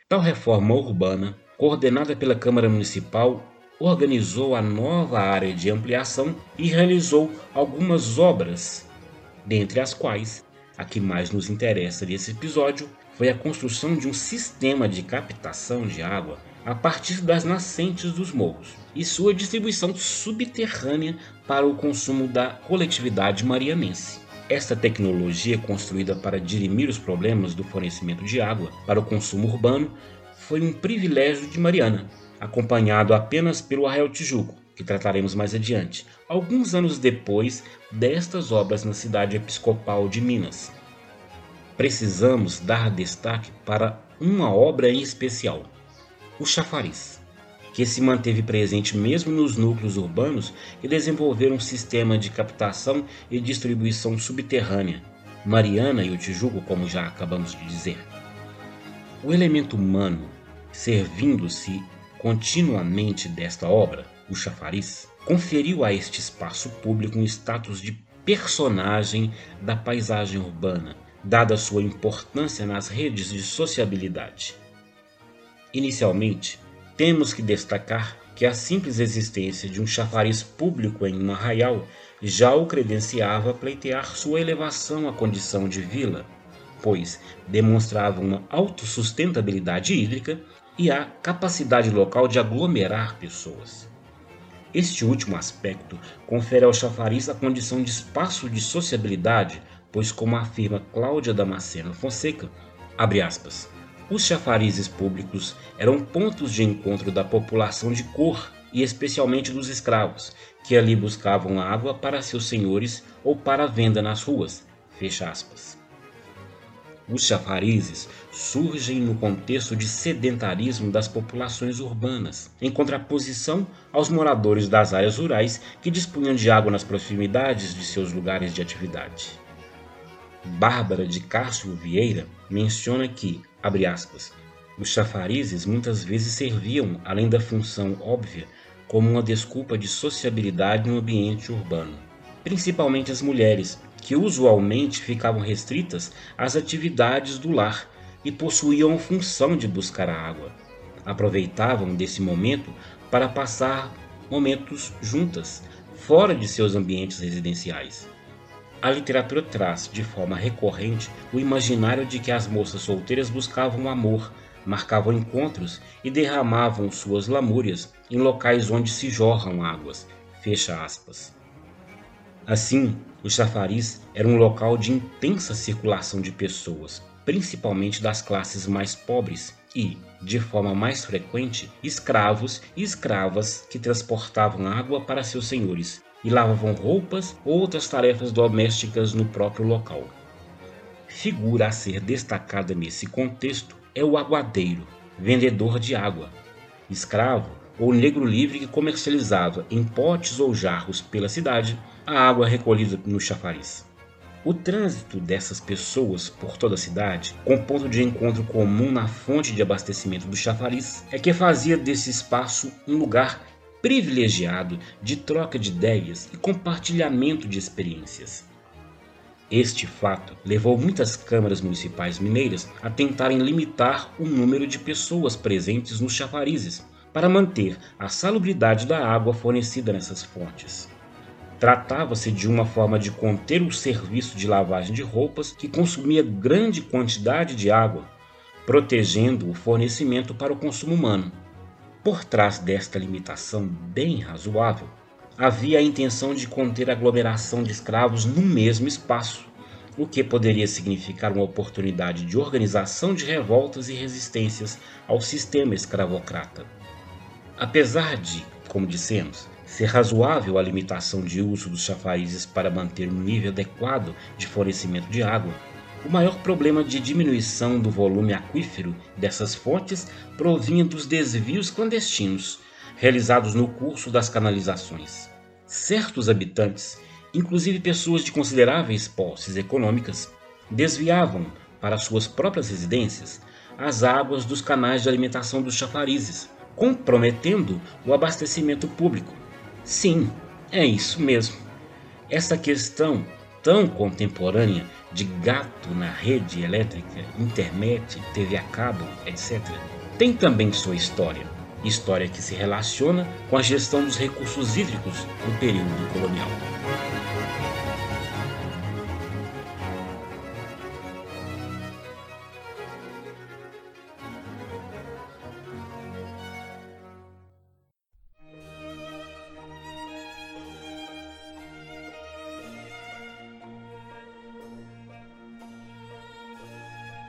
Tal 0.09 0.19
reforma 0.19 0.75
urbana, 0.75 1.37
coordenada 1.57 2.17
pela 2.17 2.35
Câmara 2.35 2.67
Municipal, 2.67 3.41
organizou 3.79 4.57
a 4.57 4.61
nova 4.61 5.21
área 5.21 5.53
de 5.53 5.69
ampliação 5.69 6.35
e 6.57 6.67
realizou 6.67 7.31
algumas 7.53 8.19
obras 8.19 8.91
dentre 9.45 9.79
as 9.79 9.93
quais 9.93 10.43
a 10.77 10.83
que 10.83 10.99
mais 10.99 11.31
nos 11.31 11.49
interessa 11.49 12.05
nesse 12.05 12.31
episódio 12.31 12.89
foi 13.15 13.29
a 13.29 13.35
construção 13.35 13.95
de 13.95 14.07
um 14.07 14.13
sistema 14.13 14.87
de 14.87 15.03
captação 15.03 15.85
de 15.85 16.01
água 16.01 16.39
a 16.65 16.73
partir 16.73 17.21
das 17.21 17.43
nascentes 17.43 18.11
dos 18.11 18.31
morros 18.31 18.75
e 18.95 19.03
sua 19.03 19.33
distribuição 19.33 19.95
subterrânea 19.95 21.17
para 21.45 21.65
o 21.65 21.75
consumo 21.75 22.27
da 22.27 22.49
coletividade 22.49 23.45
marianense. 23.45 24.19
Esta 24.49 24.75
tecnologia, 24.75 25.57
construída 25.57 26.15
para 26.15 26.39
dirimir 26.39 26.89
os 26.89 26.97
problemas 26.97 27.53
do 27.53 27.63
fornecimento 27.63 28.23
de 28.23 28.41
água 28.41 28.71
para 28.85 28.99
o 28.99 29.05
consumo 29.05 29.47
urbano, 29.47 29.91
foi 30.37 30.61
um 30.61 30.73
privilégio 30.73 31.47
de 31.47 31.59
Mariana, 31.59 32.09
acompanhado 32.39 33.13
apenas 33.13 33.61
pelo 33.61 33.85
Arraial 33.85 34.09
Tijuco, 34.09 34.55
que 34.75 34.83
trataremos 34.83 35.33
mais 35.35 35.53
adiante, 35.53 36.05
alguns 36.27 36.73
anos 36.73 36.97
depois 36.97 37.63
destas 37.91 38.51
obras 38.51 38.83
na 38.83 38.93
cidade 38.93 39.35
episcopal 39.35 40.07
de 40.07 40.21
Minas. 40.21 40.71
Precisamos 41.75 42.59
dar 42.59 42.89
destaque 42.89 43.51
para 43.65 43.99
uma 44.19 44.53
obra 44.53 44.89
em 44.89 45.01
especial, 45.01 45.63
o 46.39 46.45
chafariz, 46.45 47.19
que 47.73 47.85
se 47.85 48.01
manteve 48.01 48.43
presente 48.43 48.95
mesmo 48.95 49.31
nos 49.31 49.57
núcleos 49.57 49.97
urbanos 49.97 50.53
e 50.81 50.87
desenvolveu 50.87 51.51
um 51.51 51.59
sistema 51.59 52.17
de 52.17 52.29
captação 52.29 53.05
e 53.29 53.39
distribuição 53.39 54.17
subterrânea, 54.17 55.01
Mariana 55.45 56.03
e 56.03 56.11
o 56.11 56.17
Tijuco, 56.17 56.61
como 56.61 56.87
já 56.87 57.07
acabamos 57.07 57.51
de 57.51 57.65
dizer. 57.65 57.97
O 59.23 59.33
elemento 59.33 59.75
humano, 59.75 60.29
servindo-se 60.71 61.83
continuamente 62.19 63.27
desta 63.27 63.67
obra, 63.67 64.05
o 64.29 64.35
chafariz, 64.35 65.07
conferiu 65.25 65.83
a 65.83 65.93
este 65.93 66.19
espaço 66.19 66.69
público 66.69 67.17
um 67.17 67.23
status 67.23 67.81
de 67.81 67.91
personagem 68.25 69.33
da 69.61 69.75
paisagem 69.75 70.39
urbana, 70.39 70.95
dada 71.23 71.57
sua 71.57 71.81
importância 71.81 72.65
nas 72.65 72.87
redes 72.87 73.31
de 73.31 73.41
sociabilidade. 73.41 74.55
Inicialmente, 75.73 76.59
Temos 76.95 77.33
que 77.33 77.41
destacar 77.41 78.15
que 78.35 78.45
a 78.45 78.53
simples 78.53 78.99
existência 78.99 79.67
de 79.67 79.81
um 79.81 79.87
chafariz 79.87 80.43
público 80.43 81.07
em 81.07 81.23
um 81.23 81.31
arraial 81.31 81.87
já 82.21 82.53
o 82.53 82.67
credenciava 82.67 83.49
a 83.49 83.53
pleitear 83.53 84.15
sua 84.15 84.39
elevação 84.39 85.09
à 85.09 85.13
condição 85.13 85.67
de 85.67 85.81
vila, 85.81 86.23
pois 86.83 87.19
demonstrava 87.47 88.21
uma 88.21 88.43
autossustentabilidade 88.47 89.93
hídrica 89.93 90.39
e 90.77 90.91
a 90.91 91.05
capacidade 91.05 91.89
local 91.89 92.27
de 92.27 92.37
aglomerar 92.37 93.17
pessoas. 93.17 93.89
Este 94.73 95.05
último 95.05 95.35
aspecto 95.35 95.99
confere 96.25 96.65
ao 96.65 96.73
chafariz 96.73 97.29
a 97.29 97.35
condição 97.35 97.83
de 97.83 97.91
espaço 97.91 98.49
de 98.49 98.59
sociabilidade, 98.59 99.61
pois, 99.91 100.11
como 100.11 100.35
afirma 100.35 100.81
Cláudia 100.91 101.33
Damasceno 101.33 101.93
Fonseca, 101.93 102.49
abre 102.97 103.21
aspas, 103.21 103.69
os 104.09 104.25
chafarizes 104.25 104.87
públicos 104.87 105.55
eram 105.77 105.99
pontos 105.99 106.51
de 106.51 106.63
encontro 106.63 107.11
da 107.11 107.23
população 107.23 107.93
de 107.93 108.03
cor 108.03 108.51
e 108.73 108.81
especialmente 108.81 109.51
dos 109.51 109.69
escravos, 109.69 110.35
que 110.65 110.75
ali 110.75 110.95
buscavam 110.95 111.61
água 111.61 111.93
para 111.93 112.21
seus 112.21 112.47
senhores 112.47 113.03
ou 113.23 113.35
para 113.35 113.67
venda 113.67 114.01
nas 114.01 114.23
ruas. 114.23 114.65
Fecha 114.97 115.29
aspas. 115.29 115.82
Os 117.09 117.25
chafarizes 117.25 118.07
surgem 118.31 119.01
no 119.01 119.15
contexto 119.15 119.75
de 119.75 119.87
sedentarismo 119.87 120.89
das 120.89 121.07
populações 121.07 121.81
urbanas, 121.81 122.49
em 122.61 122.71
contraposição 122.71 123.67
aos 123.91 124.07
moradores 124.07 124.69
das 124.69 124.93
áreas 124.93 125.17
rurais 125.17 125.59
que 125.81 125.91
dispunham 125.91 126.33
de 126.33 126.49
água 126.49 126.71
nas 126.71 126.83
proximidades 126.83 127.75
de 127.75 127.83
seus 127.83 128.13
lugares 128.13 128.53
de 128.53 128.61
atividade. 128.61 129.31
Bárbara 130.45 131.05
de 131.05 131.19
Castro 131.19 131.73
Vieira 131.73 132.25
menciona 132.49 133.07
que, 133.07 133.41
abre 133.61 133.85
aspas, 133.85 134.31
os 134.79 134.87
chafarizes 134.89 135.65
muitas 135.65 136.03
vezes 136.03 136.33
serviam, 136.33 136.99
além 137.03 137.29
da 137.29 137.39
função 137.39 137.97
óbvia, 138.01 138.45
como 138.87 139.09
uma 139.09 139.23
desculpa 139.23 139.77
de 139.77 139.87
sociabilidade 139.87 140.89
no 140.89 140.97
ambiente 140.97 141.51
urbano, 141.51 141.97
principalmente 142.43 143.11
as 143.11 143.21
mulheres, 143.21 143.79
que 144.03 144.15
usualmente 144.17 145.01
ficavam 145.01 145.41
restritas 145.41 146.11
às 146.37 146.57
atividades 146.57 147.37
do 147.37 147.51
lar 147.51 147.89
e 148.23 148.31
possuíam 148.31 148.93
a 148.93 148.99
função 148.99 149.55
de 149.55 149.67
buscar 149.67 150.09
a 150.09 150.19
água. 150.19 150.51
Aproveitavam 151.05 151.95
desse 151.95 152.21
momento 152.21 152.71
para 153.09 153.29
passar 153.29 153.93
momentos 154.29 154.91
juntas, 155.01 155.63
fora 155.95 156.35
de 156.35 156.47
seus 156.47 156.75
ambientes 156.75 157.19
residenciais. 157.19 158.07
A 158.81 158.91
literatura 158.91 159.41
traz, 159.41 159.89
de 159.91 160.03
forma 160.03 160.35
recorrente, 160.35 161.09
o 161.31 161.39
imaginário 161.39 162.05
de 162.05 162.19
que 162.19 162.31
as 162.31 162.45
moças 162.45 162.81
solteiras 162.81 163.29
buscavam 163.29 163.87
amor, 163.87 164.33
marcavam 164.65 165.13
encontros 165.13 165.81
e 166.03 166.11
derramavam 166.11 166.91
suas 166.91 167.29
lamúrias 167.29 167.93
em 168.11 168.17
locais 168.17 168.69
onde 168.69 168.91
se 168.91 169.09
jorram 169.09 169.63
águas. 169.63 170.05
Fecha 170.41 170.83
aspas. 170.83 171.33
Assim, 172.45 172.97
o 173.23 173.29
chafariz 173.29 174.01
era 174.13 174.27
um 174.27 174.35
local 174.35 174.77
de 174.77 174.91
intensa 174.91 175.53
circulação 175.53 176.19
de 176.19 176.29
pessoas, 176.29 177.01
principalmente 177.23 178.01
das 178.01 178.21
classes 178.21 178.67
mais 178.67 178.93
pobres 178.93 179.57
e, 179.73 179.97
de 180.21 180.41
forma 180.41 180.75
mais 180.75 181.05
frequente, 181.05 181.71
escravos 181.81 182.61
e 182.75 182.83
escravas 182.83 183.65
que 183.69 183.79
transportavam 183.79 184.67
água 184.67 184.99
para 184.99 185.23
seus 185.23 185.47
senhores 185.47 186.03
e 186.21 186.29
lavavam 186.29 186.73
roupas 186.73 187.35
ou 187.45 187.59
outras 187.59 187.87
tarefas 187.87 188.31
domésticas 188.31 189.13
no 189.13 189.23
próprio 189.25 189.65
local. 189.65 190.03
Figura 191.07 191.67
a 191.67 191.71
ser 191.71 192.01
destacada 192.01 192.75
nesse 192.75 193.07
contexto 193.07 193.77
é 193.95 194.03
o 194.03 194.17
aguadeiro, 194.17 194.85
vendedor 195.17 195.79
de 195.79 195.95
água, 195.95 196.29
escravo 196.89 197.51
ou 197.79 197.93
negro 197.93 198.25
livre 198.25 198.59
que 198.59 198.67
comercializava 198.67 199.65
em 199.71 199.83
potes 199.83 200.39
ou 200.39 200.53
jarros 200.53 201.01
pela 201.01 201.29
cidade 201.29 201.79
a 202.05 202.19
água 202.19 202.47
recolhida 202.47 202.99
no 203.05 203.19
chafariz. 203.19 203.85
O 204.45 204.53
trânsito 204.53 205.19
dessas 205.21 205.61
pessoas 205.61 206.29
por 206.29 206.57
toda 206.57 206.75
a 206.75 206.77
cidade, 206.77 207.33
com 207.45 207.57
ponto 207.57 207.87
de 207.87 208.03
encontro 208.03 208.43
comum 208.43 208.91
na 208.91 209.07
fonte 209.07 209.53
de 209.53 209.61
abastecimento 209.61 210.27
do 210.27 210.35
chafariz, 210.35 211.05
é 211.11 211.17
que 211.17 211.31
fazia 211.31 211.77
desse 211.77 212.09
espaço 212.09 212.71
um 212.85 212.97
lugar 212.97 213.41
privilegiado 213.81 214.77
de 215.01 215.15
troca 215.15 215.57
de 215.57 215.69
ideias 215.69 216.29
e 216.33 216.37
compartilhamento 216.37 217.47
de 217.47 217.57
experiências. 217.57 218.43
Este 219.49 219.85
fato 219.85 220.35
levou 220.43 220.77
muitas 220.77 221.15
câmaras 221.15 221.61
municipais 221.61 222.19
mineiras 222.19 222.69
a 222.81 222.89
tentarem 222.89 223.37
limitar 223.37 224.11
o 224.19 224.25
número 224.25 224.65
de 224.65 224.79
pessoas 224.79 225.35
presentes 225.35 225.99
nos 225.99 226.13
chafarizes 226.13 226.83
para 227.13 227.29
manter 227.29 227.77
a 227.99 228.09
salubridade 228.09 228.87
da 228.87 229.05
água 229.05 229.33
fornecida 229.33 229.93
nessas 229.93 230.23
fontes. 230.23 230.89
Tratava-se 231.63 232.29
de 232.29 232.45
uma 232.45 232.65
forma 232.65 232.99
de 232.99 233.09
conter 233.09 233.61
o 233.61 233.71
serviço 233.71 234.35
de 234.35 234.47
lavagem 234.47 234.93
de 234.93 235.01
roupas 235.01 235.53
que 235.53 235.69
consumia 235.69 236.21
grande 236.21 236.81
quantidade 236.81 237.55
de 237.55 237.71
água, 237.71 238.03
protegendo 238.65 239.49
o 239.49 239.53
fornecimento 239.53 240.35
para 240.35 240.51
o 240.51 240.57
consumo 240.57 240.93
humano. 240.93 241.31
Por 242.03 242.25
trás 242.25 242.59
desta 242.59 242.99
limitação 242.99 243.65
bem 243.65 244.19
razoável, 244.19 244.89
havia 245.37 245.79
a 245.79 245.81
intenção 245.81 246.35
de 246.35 246.49
conter 246.49 246.89
a 246.89 246.91
aglomeração 246.91 247.63
de 247.63 247.71
escravos 247.71 248.25
no 248.25 248.41
mesmo 248.41 248.85
espaço, 248.85 249.45
o 249.97 250.05
que 250.05 250.21
poderia 250.21 250.67
significar 250.67 251.31
uma 251.31 251.45
oportunidade 251.45 252.25
de 252.25 252.37
organização 252.37 253.15
de 253.15 253.23
revoltas 253.23 253.87
e 253.87 253.93
resistências 253.93 254.77
ao 255.07 255.21
sistema 255.21 255.73
escravocrata. 255.73 256.65
Apesar 257.57 258.17
de, 258.17 258.45
como 258.67 258.85
dissemos, 258.85 259.52
ser 259.73 259.85
razoável 259.85 260.59
a 260.59 260.61
limitação 260.61 261.23
de 261.23 261.41
uso 261.41 261.67
dos 261.67 261.83
chafarizes 261.83 262.45
para 262.45 262.69
manter 262.69 263.09
um 263.09 263.19
nível 263.19 263.49
adequado 263.49 264.13
de 264.37 264.45
fornecimento 264.45 265.09
de 265.09 265.23
água, 265.23 265.51
o 266.05 266.11
maior 266.11 266.37
problema 266.43 266.83
de 266.83 266.99
diminuição 266.99 267.79
do 267.79 267.89
volume 267.89 268.33
aquífero 268.33 268.95
dessas 269.17 269.55
fontes 269.55 270.11
provinha 270.37 270.85
dos 270.85 271.07
desvios 271.07 271.71
clandestinos 271.71 272.59
realizados 272.97 273.55
no 273.55 273.67
curso 273.67 274.11
das 274.11 274.29
canalizações. 274.29 275.27
Certos 275.65 276.29
habitantes, 276.29 276.99
inclusive 277.33 277.79
pessoas 277.79 278.23
de 278.23 278.31
consideráveis 278.31 279.07
posses 279.07 279.57
econômicas, 279.57 280.31
desviavam 280.69 281.47
para 281.81 281.97
suas 281.97 282.27
próprias 282.27 282.69
residências 282.69 283.41
as 283.75 284.03
águas 284.03 284.45
dos 284.45 284.61
canais 284.61 285.01
de 285.01 285.09
alimentação 285.09 285.63
dos 285.63 285.73
chafarizes, 285.73 286.47
comprometendo 286.75 287.81
o 288.05 288.13
abastecimento 288.13 288.87
público, 288.87 289.41
Sim, 289.83 290.31
é 290.71 290.85
isso 290.85 291.21
mesmo. 291.21 291.55
Essa 292.29 292.57
questão 292.57 293.25
tão 293.61 293.87
contemporânea 293.87 294.85
de 295.11 295.23
gato 295.23 295.89
na 295.93 296.09
rede 296.09 296.63
elétrica, 296.63 297.21
internet, 297.39 298.21
TV 298.33 298.57
a 298.57 298.63
cabo, 298.63 299.05
etc., 299.25 299.61
tem 300.17 300.33
também 300.33 300.71
sua 300.71 300.95
história. 300.95 301.45
História 301.83 302.29
que 302.29 302.41
se 302.41 302.55
relaciona 302.55 303.27
com 303.49 303.57
a 303.57 303.61
gestão 303.61 304.05
dos 304.05 304.17
recursos 304.17 304.77
hídricos 304.77 305.27
no 305.45 305.57
período 305.59 306.13
colonial. 306.13 306.47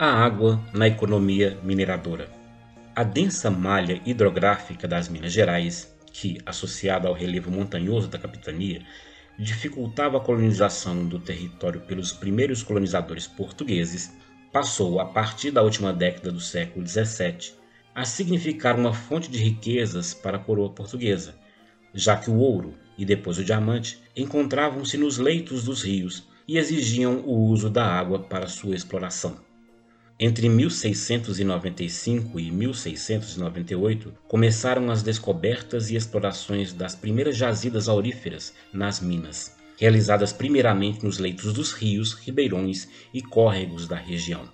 A 0.07 0.23
água 0.23 0.62
na 0.71 0.87
economia 0.87 1.59
mineradora. 1.62 2.29
A 2.95 3.03
densa 3.03 3.51
malha 3.51 4.03
hidrográfica 4.05 4.87
das 4.87 5.09
Minas 5.09 5.33
Gerais, 5.33 5.97
que, 6.12 6.43
associada 6.45 7.09
ao 7.09 7.14
relevo 7.14 7.51
montanhoso 7.51 8.07
da 8.09 8.19
capitania, 8.19 8.83
dificultava 9.38 10.19
a 10.19 10.21
colonização 10.21 11.07
do 11.07 11.19
território 11.19 11.81
pelos 11.81 12.12
primeiros 12.12 12.62
colonizadores 12.62 13.27
portugueses, 13.27 14.12
passou, 14.53 15.01
a 15.01 15.07
partir 15.07 15.51
da 15.51 15.62
última 15.62 15.90
década 15.90 16.31
do 16.31 16.38
século 16.38 16.87
XVII, 16.87 17.55
a 17.95 18.05
significar 18.05 18.79
uma 18.79 18.93
fonte 18.93 19.31
de 19.31 19.38
riquezas 19.38 20.12
para 20.12 20.37
a 20.37 20.40
coroa 20.40 20.69
portuguesa, 20.69 21.35
já 21.95 22.14
que 22.14 22.31
o 22.31 22.37
ouro 22.37 22.75
e 22.99 23.07
depois 23.07 23.38
o 23.38 23.45
diamante 23.45 23.99
encontravam-se 24.14 24.99
nos 24.99 25.17
leitos 25.17 25.64
dos 25.64 25.83
rios 25.83 26.29
e 26.47 26.59
exigiam 26.59 27.23
o 27.25 27.47
uso 27.47 27.71
da 27.71 27.87
água 27.87 28.19
para 28.19 28.47
sua 28.49 28.75
exploração. 28.75 29.54
Entre 30.18 30.48
1695 30.48 32.38
e 32.38 32.48
1698 32.53 34.12
começaram 34.29 34.88
as 34.88 35.03
descobertas 35.03 35.90
e 35.90 35.96
explorações 35.96 36.72
das 36.72 36.94
primeiras 36.94 37.37
jazidas 37.37 37.88
auríferas 37.88 38.55
nas 38.72 39.00
minas, 39.00 39.57
realizadas 39.77 40.33
primeiramente 40.33 41.05
nos 41.05 41.18
leitos 41.18 41.53
dos 41.53 41.72
rios, 41.72 42.14
ribeirões 42.14 42.88
e 43.12 43.20
córregos 43.20 43.88
da 43.88 43.96
região. 43.96 44.48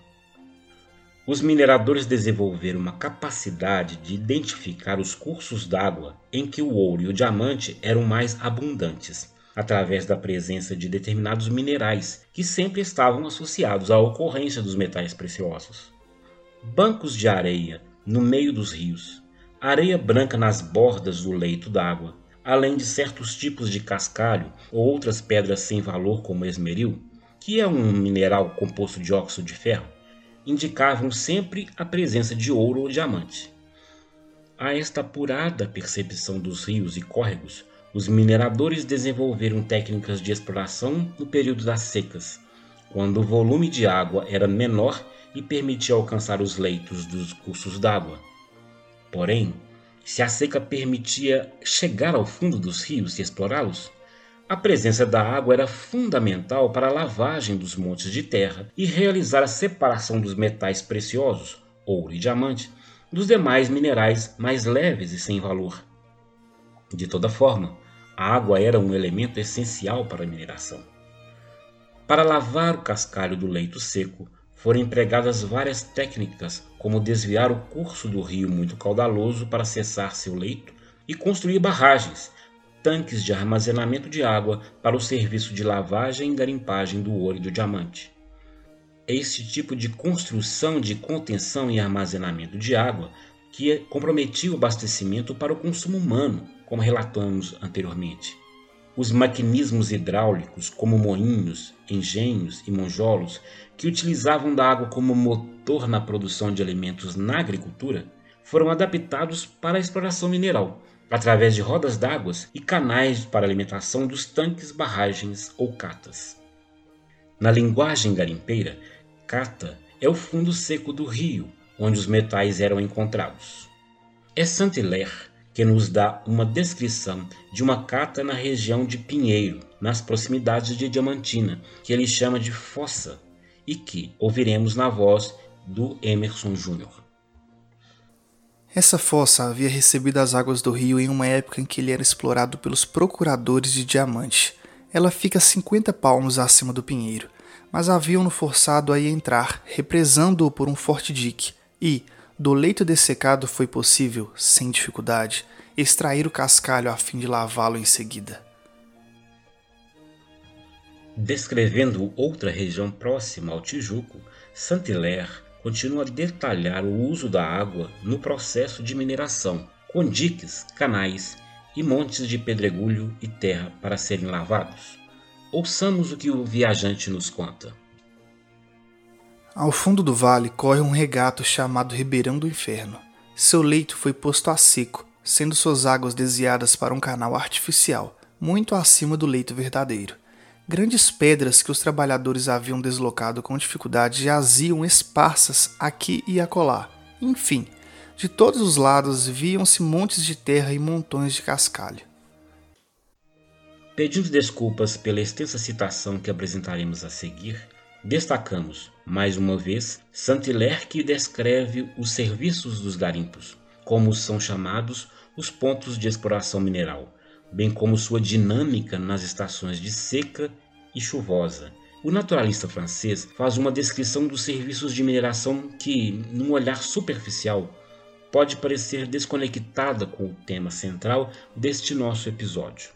os 1.27 1.43
mineradores 1.43 2.07
desenvolveram 2.07 2.81
uma 2.81 2.93
capacidade 2.93 3.97
de 3.97 4.15
identificar 4.15 4.99
os 4.99 5.15
cursos 5.15 5.67
d'água 5.67 6.17
em 6.33 6.47
que 6.47 6.63
o 6.63 6.73
ouro 6.73 7.03
e 7.03 7.09
o 7.09 7.13
diamante 7.13 7.77
eram 7.83 8.03
mais 8.03 8.41
abundantes, 8.41 9.33
através 9.55 10.07
da 10.07 10.17
presença 10.17 10.77
de 10.77 10.89
determinados 10.89 11.49
minerais 11.49 12.25
que 12.33 12.45
sempre 12.45 12.81
estavam 12.81 13.27
associados 13.27 13.91
à 13.91 13.99
ocorrência 13.99 14.63
dos 14.63 14.75
metais 14.75 15.13
preciosos. 15.13 15.93
Bancos 16.63 17.17
de 17.17 17.29
areia 17.29 17.83
no 18.07 18.21
meio 18.21 18.53
dos 18.53 18.73
rios, 18.73 19.23
areia 19.61 19.99
branca 19.99 20.37
nas 20.37 20.61
bordas 20.61 21.23
do 21.23 21.33
leito 21.33 21.69
d'água, 21.69 22.17
além 22.45 22.77
de 22.77 22.85
certos 22.85 23.37
tipos 23.37 23.71
de 23.71 23.81
cascalho 23.81 24.53
ou 24.73 24.87
outras 24.87 25.21
pedras 25.21 25.61
sem 25.61 25.81
valor 25.81 26.23
como 26.23 26.45
esmeril, 26.45 27.03
que 27.39 27.61
é 27.61 27.67
um 27.67 27.93
mineral 27.93 28.51
composto 28.51 29.01
de 29.01 29.13
óxido 29.13 29.47
de 29.47 29.55
ferro, 29.55 29.87
indicavam 30.47 31.11
sempre 31.11 31.69
a 31.77 31.85
presença 31.85 32.35
de 32.35 32.51
ouro 32.51 32.81
ou 32.81 32.89
diamante. 32.89 33.53
A 34.59 34.75
esta 34.75 35.01
apurada 35.01 35.67
percepção 35.67 36.39
dos 36.39 36.65
rios 36.65 36.97
e 36.97 37.03
córregos, 37.03 37.65
os 37.93 38.07
mineradores 38.07 38.85
desenvolveram 38.85 39.63
técnicas 39.63 40.21
de 40.21 40.31
exploração 40.31 41.13
no 41.19 41.27
período 41.27 41.65
das 41.65 41.81
secas, 41.81 42.41
quando 42.93 43.21
o 43.21 43.25
volume 43.25 43.69
de 43.69 43.87
água 43.87 44.27
era 44.29 44.47
menor 44.47 45.05
e 45.35 45.43
permitia 45.43 45.95
alcançar 45.95 46.41
os 46.41 46.57
leitos 46.57 47.07
dos 47.07 47.33
cursos 47.33 47.79
d'água. 47.79 48.19
Porém, 49.11 49.53
se 50.05 50.23
a 50.23 50.29
seca 50.29 50.61
permitia 50.61 51.53
chegar 51.65 52.15
ao 52.15 52.25
fundo 52.25 52.59
dos 52.59 52.83
rios 52.83 53.19
e 53.19 53.23
explorá-los, 53.23 53.91
a 54.49 54.57
presença 54.57 55.07
da 55.07 55.23
água 55.23 55.55
era 55.55 55.67
fundamental 55.67 56.71
para 56.71 56.89
a 56.89 56.93
lavagem 56.93 57.57
dos 57.57 57.77
montes 57.77 58.11
de 58.11 58.23
terra 58.23 58.69
e 58.77 58.85
realizar 58.85 59.43
a 59.43 59.49
separação 59.49 60.21
dos 60.21 60.35
metais 60.35 60.83
preciosos, 60.83 61.63
ouro 61.87 62.13
e 62.13 62.19
diamante, 62.19 62.71
dos 63.13 63.27
demais 63.27 63.69
minerais 63.69 64.35
mais 64.39 64.65
leves 64.65 65.13
e 65.13 65.19
sem 65.19 65.41
valor. 65.41 65.85
De 66.93 67.07
toda 67.07 67.29
forma, 67.29 67.77
a 68.21 68.35
água 68.35 68.61
era 68.61 68.79
um 68.79 68.95
elemento 68.95 69.41
essencial 69.41 70.05
para 70.05 70.25
a 70.25 70.27
mineração. 70.27 70.85
Para 72.07 72.23
lavar 72.23 72.75
o 72.75 72.83
cascalho 72.83 73.35
do 73.35 73.47
leito 73.47 73.81
seco, 73.81 74.29
foram 74.55 74.79
empregadas 74.79 75.43
várias 75.43 75.83
técnicas, 75.83 76.63
como 76.79 77.01
desviar 77.01 77.51
o 77.51 77.61
curso 77.61 78.07
do 78.09 78.21
rio 78.21 78.47
muito 78.47 78.77
caudaloso 78.77 79.47
para 79.47 79.65
cessar 79.65 80.15
seu 80.15 80.35
leito 80.35 80.71
e 81.09 81.15
construir 81.15 81.59
barragens 81.61 82.31
tanques 82.83 83.25
de 83.25 83.33
armazenamento 83.33 84.11
de 84.11 84.23
água 84.23 84.61
para 84.83 84.95
o 84.97 85.01
serviço 85.01 85.55
de 85.55 85.65
lavagem 85.65 86.31
e 86.31 86.35
garimpagem 86.35 87.01
do 87.01 87.15
ouro 87.15 87.39
e 87.39 87.41
do 87.41 87.51
diamante. 87.51 88.13
Este 89.09 89.49
tipo 89.51 89.75
de 89.75 89.89
construção 89.89 90.79
de 90.79 90.95
contenção 90.95 91.71
e 91.71 91.81
armazenamento 91.81 92.59
de 92.59 92.77
água 92.77 93.11
que 93.51 93.79
comprometia 93.89 94.53
o 94.53 94.57
abastecimento 94.57 95.35
para 95.35 95.55
o 95.55 95.57
consumo 95.57 95.97
humano, 95.97 96.60
como 96.71 96.81
relatamos 96.81 97.57
anteriormente. 97.61 98.39
Os 98.97 99.11
maquinismos 99.11 99.91
hidráulicos, 99.91 100.71
como 100.71 100.97
moinhos, 100.97 101.75
engenhos 101.91 102.63
e 102.67 102.71
monjolos, 102.71 103.41
que 103.77 103.89
utilizavam 103.89 104.55
da 104.55 104.71
água 104.71 104.87
como 104.87 105.15
motor 105.15 105.89
na 105.89 106.01
produção 106.01 106.55
de 106.55 106.63
alimentos 106.63 107.17
na 107.17 107.41
agricultura, 107.41 108.07
foram 108.45 108.71
adaptados 108.71 109.45
para 109.45 109.79
a 109.79 109.81
exploração 109.81 110.29
mineral, 110.29 110.81
através 111.11 111.57
de 111.57 111.61
rodas 111.61 111.97
d'água 111.97 112.33
e 112.55 112.61
canais 112.61 113.25
para 113.25 113.45
alimentação 113.45 114.07
dos 114.07 114.25
tanques, 114.25 114.71
barragens 114.71 115.53
ou 115.59 115.73
catas. 115.73 116.41
Na 117.41 117.51
linguagem 117.51 118.15
garimpeira, 118.15 118.79
cata 119.27 119.77
é 120.01 120.09
o 120.09 120.15
fundo 120.15 120.53
seco 120.53 120.93
do 120.93 121.05
rio 121.05 121.49
onde 121.77 121.99
os 121.99 122.07
metais 122.07 122.61
eram 122.61 122.79
encontrados. 122.79 123.69
É 124.37 124.45
Saint-Hilaire 124.45 125.30
que 125.53 125.65
nos 125.65 125.89
dá 125.89 126.23
uma 126.27 126.45
descrição 126.45 127.29
de 127.53 127.63
uma 127.63 127.85
cata 127.85 128.23
na 128.23 128.33
região 128.33 128.85
de 128.85 128.99
Pinheiro, 128.99 129.61
nas 129.81 130.01
proximidades 130.01 130.77
de 130.77 130.89
Diamantina, 130.89 131.61
que 131.83 131.93
ele 131.93 132.07
chama 132.07 132.39
de 132.39 132.53
fossa 132.53 133.21
e 133.67 133.75
que 133.75 134.15
ouviremos 134.19 134.75
na 134.75 134.89
voz 134.89 135.35
do 135.67 135.99
Emerson 136.03 136.55
Júnior. 136.55 137.01
Essa 138.73 138.99
fossa 138.99 139.45
havia 139.45 139.69
recebido 139.69 140.19
as 140.19 140.33
águas 140.33 140.63
do 140.63 140.71
rio 140.71 141.01
em 141.01 141.09
uma 141.09 141.27
época 141.27 141.61
em 141.61 141.65
que 141.65 141.81
ele 141.81 141.91
era 141.91 142.03
explorado 142.03 142.57
pelos 142.57 142.85
procuradores 142.85 143.73
de 143.73 143.85
diamante. 143.85 144.55
Ela 144.93 145.11
fica 145.11 145.41
50 145.41 145.93
palmos 145.93 146.39
acima 146.39 146.73
do 146.73 146.83
pinheiro, 146.83 147.29
mas 147.73 147.89
haviam-no 147.89 148.31
forçado 148.31 148.93
a 148.93 149.01
entrar, 149.01 149.63
represando-o 149.65 150.51
por 150.51 150.69
um 150.69 150.77
forte 150.77 151.13
dique, 151.13 151.53
e, 151.83 152.05
do 152.41 152.55
leito 152.55 152.87
dessecado 152.87 153.47
foi 153.47 153.67
possível, 153.67 154.33
sem 154.35 154.71
dificuldade, 154.71 155.45
extrair 155.77 156.27
o 156.27 156.31
cascalho 156.31 156.91
a 156.91 156.97
fim 156.97 157.19
de 157.19 157.27
lavá-lo 157.27 157.77
em 157.77 157.85
seguida. 157.85 158.43
Descrevendo 161.15 162.15
outra 162.17 162.51
região 162.51 162.91
próxima 162.91 163.53
ao 163.53 163.61
Tijuco, 163.61 164.19
Saint-Hilaire 164.55 165.29
continua 165.63 166.01
a 166.01 166.07
detalhar 166.07 166.83
o 166.83 167.11
uso 167.11 167.29
da 167.29 167.45
água 167.45 167.91
no 168.03 168.19
processo 168.19 168.83
de 168.83 168.95
mineração, 168.95 169.69
com 169.93 170.03
diques, 170.03 170.65
canais 170.75 171.37
e 171.77 171.83
montes 171.83 172.27
de 172.27 172.39
pedregulho 172.39 173.15
e 173.21 173.29
terra 173.29 173.71
para 173.83 173.99
serem 173.99 174.25
lavados. 174.25 174.99
Ouçamos 175.53 176.11
o 176.11 176.17
que 176.17 176.31
o 176.31 176.43
viajante 176.43 177.11
nos 177.11 177.29
conta. 177.29 177.80
Ao 179.55 179.73
fundo 179.73 180.03
do 180.03 180.15
vale 180.15 180.49
corre 180.49 180.81
um 180.81 180.91
regato 180.91 181.43
chamado 181.43 181.95
Ribeirão 181.95 182.39
do 182.39 182.47
Inferno. 182.47 183.01
Seu 183.35 183.63
leito 183.63 183.97
foi 183.97 184.13
posto 184.13 184.49
a 184.49 184.57
seco, 184.57 185.07
sendo 185.25 185.55
suas 185.55 185.87
águas 185.87 186.15
desviadas 186.15 186.77
para 186.77 186.95
um 186.95 187.01
canal 187.01 187.35
artificial, 187.35 188.17
muito 188.41 188.75
acima 188.75 189.17
do 189.17 189.27
leito 189.27 189.55
verdadeiro. 189.55 190.15
Grandes 190.69 191.11
pedras 191.11 191.63
que 191.63 191.71
os 191.71 191.81
trabalhadores 191.81 192.49
haviam 192.49 192.81
deslocado 192.81 193.43
com 193.43 193.59
dificuldade 193.59 194.23
jaziam 194.23 194.85
esparsas 194.85 195.75
aqui 195.81 196.23
e 196.29 196.41
acolá. 196.41 196.89
Enfim, 197.21 197.67
de 198.17 198.29
todos 198.29 198.61
os 198.61 198.77
lados 198.77 199.27
viam-se 199.27 199.83
montes 199.83 200.25
de 200.25 200.37
terra 200.37 200.73
e 200.73 200.79
montões 200.79 201.35
de 201.35 201.43
cascalho. 201.43 202.05
Pedindo 203.97 204.31
desculpas 204.31 204.97
pela 204.97 205.21
extensa 205.21 205.59
citação 205.59 206.21
que 206.21 206.31
apresentaremos 206.31 207.05
a 207.05 207.11
seguir, 207.11 207.61
destacamos, 208.05 208.93
mais 209.11 209.37
uma 209.37 209.57
vez, 209.57 210.01
Saint-Hilaire 210.13 210.87
que 210.87 211.03
descreve 211.03 211.91
os 211.99 212.13
serviços 212.13 212.79
dos 212.79 212.95
garimpos, 212.95 213.59
como 213.85 214.15
são 214.15 214.39
chamados 214.39 215.09
os 215.37 215.51
pontos 215.51 215.99
de 215.99 216.07
exploração 216.07 216.61
mineral, 216.61 217.13
bem 217.51 217.73
como 217.73 217.99
sua 217.99 218.21
dinâmica 218.21 219.01
nas 219.01 219.25
estações 219.25 219.81
de 219.81 219.91
seca 219.91 220.49
e 220.95 221.01
chuvosa. 221.01 221.73
O 222.05 222.13
naturalista 222.13 222.69
francês 222.69 223.29
faz 223.37 223.59
uma 223.59 223.73
descrição 223.73 224.29
dos 224.29 224.43
serviços 224.43 224.95
de 224.95 225.03
mineração 225.03 225.69
que, 225.77 226.13
num 226.31 226.53
olhar 226.53 226.81
superficial, 226.81 227.69
pode 228.31 228.59
parecer 228.59 229.09
desconectada 229.09 230.07
com 230.07 230.27
o 230.27 230.37
tema 230.47 230.71
central 230.71 231.33
deste 231.57 231.97
nosso 231.97 232.29
episódio. 232.29 232.91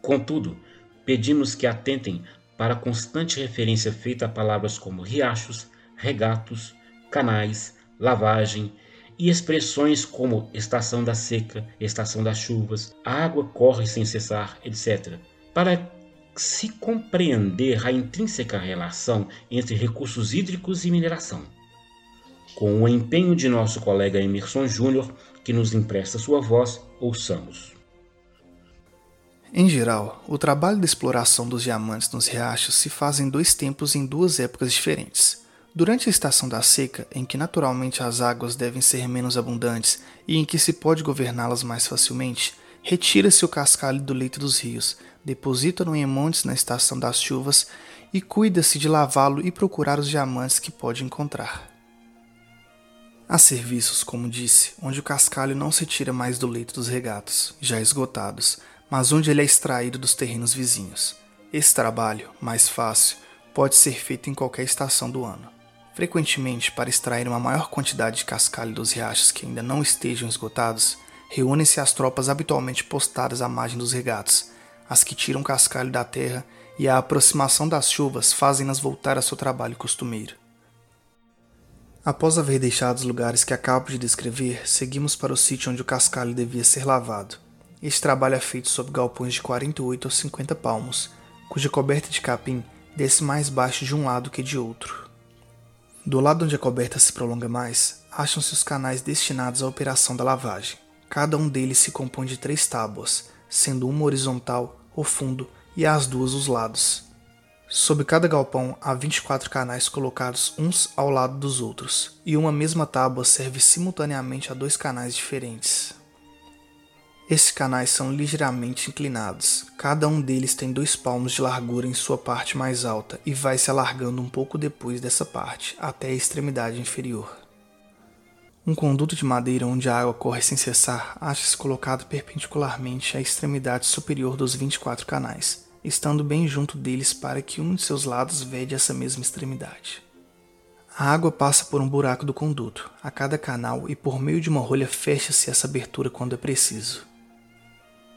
Contudo, 0.00 0.56
pedimos 1.04 1.54
que 1.54 1.66
atentem 1.66 2.24
para 2.62 2.76
constante 2.76 3.40
referência 3.40 3.92
feita 3.92 4.26
a 4.26 4.28
palavras 4.28 4.78
como 4.78 5.02
riachos, 5.02 5.66
regatos, 5.96 6.76
canais, 7.10 7.76
lavagem 7.98 8.72
e 9.18 9.28
expressões 9.28 10.04
como 10.04 10.48
estação 10.54 11.02
da 11.02 11.12
seca, 11.12 11.66
estação 11.80 12.22
das 12.22 12.38
chuvas, 12.38 12.94
a 13.04 13.24
água 13.24 13.46
corre 13.46 13.84
sem 13.84 14.04
cessar, 14.04 14.60
etc., 14.64 15.14
para 15.52 15.90
se 16.36 16.68
compreender 16.68 17.84
a 17.84 17.90
intrínseca 17.90 18.58
relação 18.58 19.26
entre 19.50 19.74
recursos 19.74 20.32
hídricos 20.32 20.84
e 20.84 20.90
mineração. 20.92 21.42
Com 22.54 22.80
o 22.80 22.86
empenho 22.86 23.34
de 23.34 23.48
nosso 23.48 23.80
colega 23.80 24.20
Emerson 24.20 24.68
Júnior, 24.68 25.12
que 25.42 25.52
nos 25.52 25.74
empresta 25.74 26.16
sua 26.16 26.40
voz, 26.40 26.80
ouçamos. 27.00 27.71
Em 29.54 29.68
geral, 29.68 30.24
o 30.26 30.38
trabalho 30.38 30.78
de 30.78 30.86
exploração 30.86 31.46
dos 31.46 31.62
diamantes 31.62 32.10
nos 32.10 32.26
riachos 32.26 32.74
se 32.74 32.88
faz 32.88 33.20
em 33.20 33.28
dois 33.28 33.52
tempos 33.52 33.94
em 33.94 34.06
duas 34.06 34.40
épocas 34.40 34.72
diferentes. 34.72 35.42
Durante 35.74 36.08
a 36.08 36.10
estação 36.10 36.48
da 36.48 36.62
seca, 36.62 37.06
em 37.14 37.22
que 37.22 37.36
naturalmente 37.36 38.02
as 38.02 38.22
águas 38.22 38.56
devem 38.56 38.80
ser 38.80 39.06
menos 39.06 39.36
abundantes 39.36 40.00
e 40.26 40.38
em 40.38 40.44
que 40.46 40.58
se 40.58 40.72
pode 40.72 41.02
governá-las 41.02 41.62
mais 41.62 41.86
facilmente, 41.86 42.54
retira-se 42.82 43.44
o 43.44 43.48
cascalho 43.48 44.00
do 44.00 44.14
leito 44.14 44.40
dos 44.40 44.58
rios, 44.58 44.96
deposita-no 45.22 45.94
em 45.94 46.06
montes 46.06 46.44
na 46.44 46.54
estação 46.54 46.98
das 46.98 47.20
chuvas 47.20 47.66
e 48.10 48.22
cuida-se 48.22 48.78
de 48.78 48.88
lavá-lo 48.88 49.46
e 49.46 49.52
procurar 49.52 49.98
os 49.98 50.08
diamantes 50.08 50.58
que 50.58 50.70
pode 50.70 51.04
encontrar. 51.04 51.70
Há 53.28 53.36
serviços, 53.36 54.02
como 54.02 54.30
disse, 54.30 54.72
onde 54.80 55.00
o 55.00 55.02
cascalho 55.02 55.54
não 55.54 55.70
se 55.70 55.84
tira 55.84 56.12
mais 56.12 56.38
do 56.38 56.46
leito 56.46 56.74
dos 56.74 56.88
regatos, 56.88 57.54
já 57.60 57.80
esgotados, 57.80 58.58
mas 58.92 59.10
onde 59.10 59.30
ele 59.30 59.40
é 59.40 59.44
extraído 59.44 59.98
dos 59.98 60.14
terrenos 60.14 60.52
vizinhos. 60.52 61.16
Esse 61.50 61.74
trabalho, 61.74 62.28
mais 62.38 62.68
fácil, 62.68 63.16
pode 63.54 63.74
ser 63.74 63.94
feito 63.94 64.28
em 64.28 64.34
qualquer 64.34 64.64
estação 64.64 65.10
do 65.10 65.24
ano. 65.24 65.48
Frequentemente, 65.94 66.70
para 66.70 66.90
extrair 66.90 67.26
uma 67.26 67.40
maior 67.40 67.70
quantidade 67.70 68.18
de 68.18 68.26
cascalho 68.26 68.74
dos 68.74 68.92
riachos 68.92 69.30
que 69.30 69.46
ainda 69.46 69.62
não 69.62 69.80
estejam 69.80 70.28
esgotados, 70.28 70.98
reúnem-se 71.30 71.80
as 71.80 71.94
tropas 71.94 72.28
habitualmente 72.28 72.84
postadas 72.84 73.40
à 73.40 73.48
margem 73.48 73.78
dos 73.78 73.94
regatos, 73.94 74.50
as 74.86 75.02
que 75.02 75.14
tiram 75.14 75.42
cascalho 75.42 75.90
da 75.90 76.04
terra 76.04 76.44
e 76.78 76.86
a 76.86 76.98
aproximação 76.98 77.66
das 77.66 77.90
chuvas 77.90 78.30
fazem-nas 78.30 78.78
voltar 78.78 79.16
a 79.16 79.22
seu 79.22 79.38
trabalho 79.38 79.74
costumeiro. 79.74 80.34
Após 82.04 82.36
haver 82.36 82.58
deixado 82.58 82.98
os 82.98 83.04
lugares 83.04 83.42
que 83.42 83.54
acabo 83.54 83.88
de 83.88 83.96
descrever, 83.96 84.68
seguimos 84.68 85.16
para 85.16 85.32
o 85.32 85.36
sítio 85.36 85.72
onde 85.72 85.80
o 85.80 85.86
cascalho 85.86 86.34
devia 86.34 86.62
ser 86.62 86.84
lavado. 86.84 87.38
Este 87.82 88.00
trabalho 88.00 88.36
é 88.36 88.40
feito 88.40 88.70
sob 88.70 88.92
galpões 88.92 89.34
de 89.34 89.42
48 89.42 90.04
ou 90.04 90.10
50 90.10 90.54
palmos, 90.54 91.10
cuja 91.48 91.68
coberta 91.68 92.08
de 92.08 92.20
capim 92.20 92.62
desce 92.96 93.24
mais 93.24 93.48
baixo 93.48 93.84
de 93.84 93.92
um 93.92 94.04
lado 94.04 94.30
que 94.30 94.40
de 94.40 94.56
outro. 94.56 95.10
Do 96.06 96.20
lado 96.20 96.44
onde 96.44 96.54
a 96.54 96.58
coberta 96.58 97.00
se 97.00 97.12
prolonga 97.12 97.48
mais, 97.48 98.04
acham-se 98.12 98.52
os 98.52 98.62
canais 98.62 99.02
destinados 99.02 99.64
à 99.64 99.66
operação 99.66 100.14
da 100.14 100.22
lavagem. 100.22 100.78
Cada 101.08 101.36
um 101.36 101.48
deles 101.48 101.78
se 101.78 101.90
compõe 101.90 102.24
de 102.26 102.36
três 102.36 102.68
tábuas, 102.68 103.30
sendo 103.50 103.88
uma 103.88 104.04
horizontal, 104.04 104.80
o 104.94 105.02
fundo, 105.02 105.50
e 105.76 105.84
as 105.84 106.06
duas 106.06 106.34
os 106.34 106.46
lados. 106.46 107.04
Sob 107.68 108.04
cada 108.04 108.28
galpão 108.28 108.76
há 108.80 108.94
24 108.94 109.50
canais 109.50 109.88
colocados 109.88 110.54
uns 110.56 110.90
ao 110.96 111.10
lado 111.10 111.36
dos 111.36 111.60
outros, 111.60 112.20
e 112.24 112.36
uma 112.36 112.52
mesma 112.52 112.86
tábua 112.86 113.24
serve 113.24 113.58
simultaneamente 113.58 114.52
a 114.52 114.54
dois 114.54 114.76
canais 114.76 115.16
diferentes. 115.16 116.01
Esses 117.30 117.50
canais 117.50 117.90
são 117.90 118.12
ligeiramente 118.12 118.90
inclinados. 118.90 119.66
Cada 119.78 120.06
um 120.08 120.20
deles 120.20 120.54
tem 120.54 120.72
dois 120.72 120.96
palmos 120.96 121.32
de 121.32 121.40
largura 121.40 121.86
em 121.86 121.94
sua 121.94 122.18
parte 122.18 122.58
mais 122.58 122.84
alta 122.84 123.20
e 123.24 123.32
vai 123.32 123.56
se 123.56 123.70
alargando 123.70 124.20
um 124.20 124.28
pouco 124.28 124.58
depois 124.58 125.00
dessa 125.00 125.24
parte, 125.24 125.76
até 125.78 126.08
a 126.08 126.14
extremidade 126.14 126.80
inferior. 126.80 127.42
Um 128.66 128.74
conduto 128.74 129.16
de 129.16 129.24
madeira 129.24 129.66
onde 129.66 129.88
a 129.88 129.98
água 129.98 130.14
corre 130.14 130.42
sem 130.42 130.56
cessar 130.56 131.16
acha-se 131.20 131.56
colocado 131.56 132.06
perpendicularmente 132.06 133.16
à 133.16 133.20
extremidade 133.20 133.86
superior 133.86 134.36
dos 134.36 134.54
24 134.54 135.06
canais, 135.06 135.66
estando 135.82 136.22
bem 136.22 136.46
junto 136.46 136.76
deles 136.76 137.12
para 137.12 137.42
que 137.42 137.60
um 137.60 137.74
de 137.74 137.82
seus 137.82 138.04
lados 138.04 138.42
vede 138.42 138.74
essa 138.74 138.92
mesma 138.92 139.22
extremidade. 139.22 140.02
A 140.96 141.10
água 141.10 141.32
passa 141.32 141.64
por 141.64 141.80
um 141.80 141.88
buraco 141.88 142.26
do 142.26 142.34
conduto, 142.34 142.90
a 143.02 143.10
cada 143.10 143.38
canal, 143.38 143.88
e 143.88 143.96
por 143.96 144.20
meio 144.20 144.40
de 144.40 144.50
uma 144.50 144.60
rolha 144.60 144.86
fecha-se 144.86 145.50
essa 145.50 145.66
abertura 145.66 146.10
quando 146.10 146.34
é 146.34 146.36
preciso. 146.36 147.11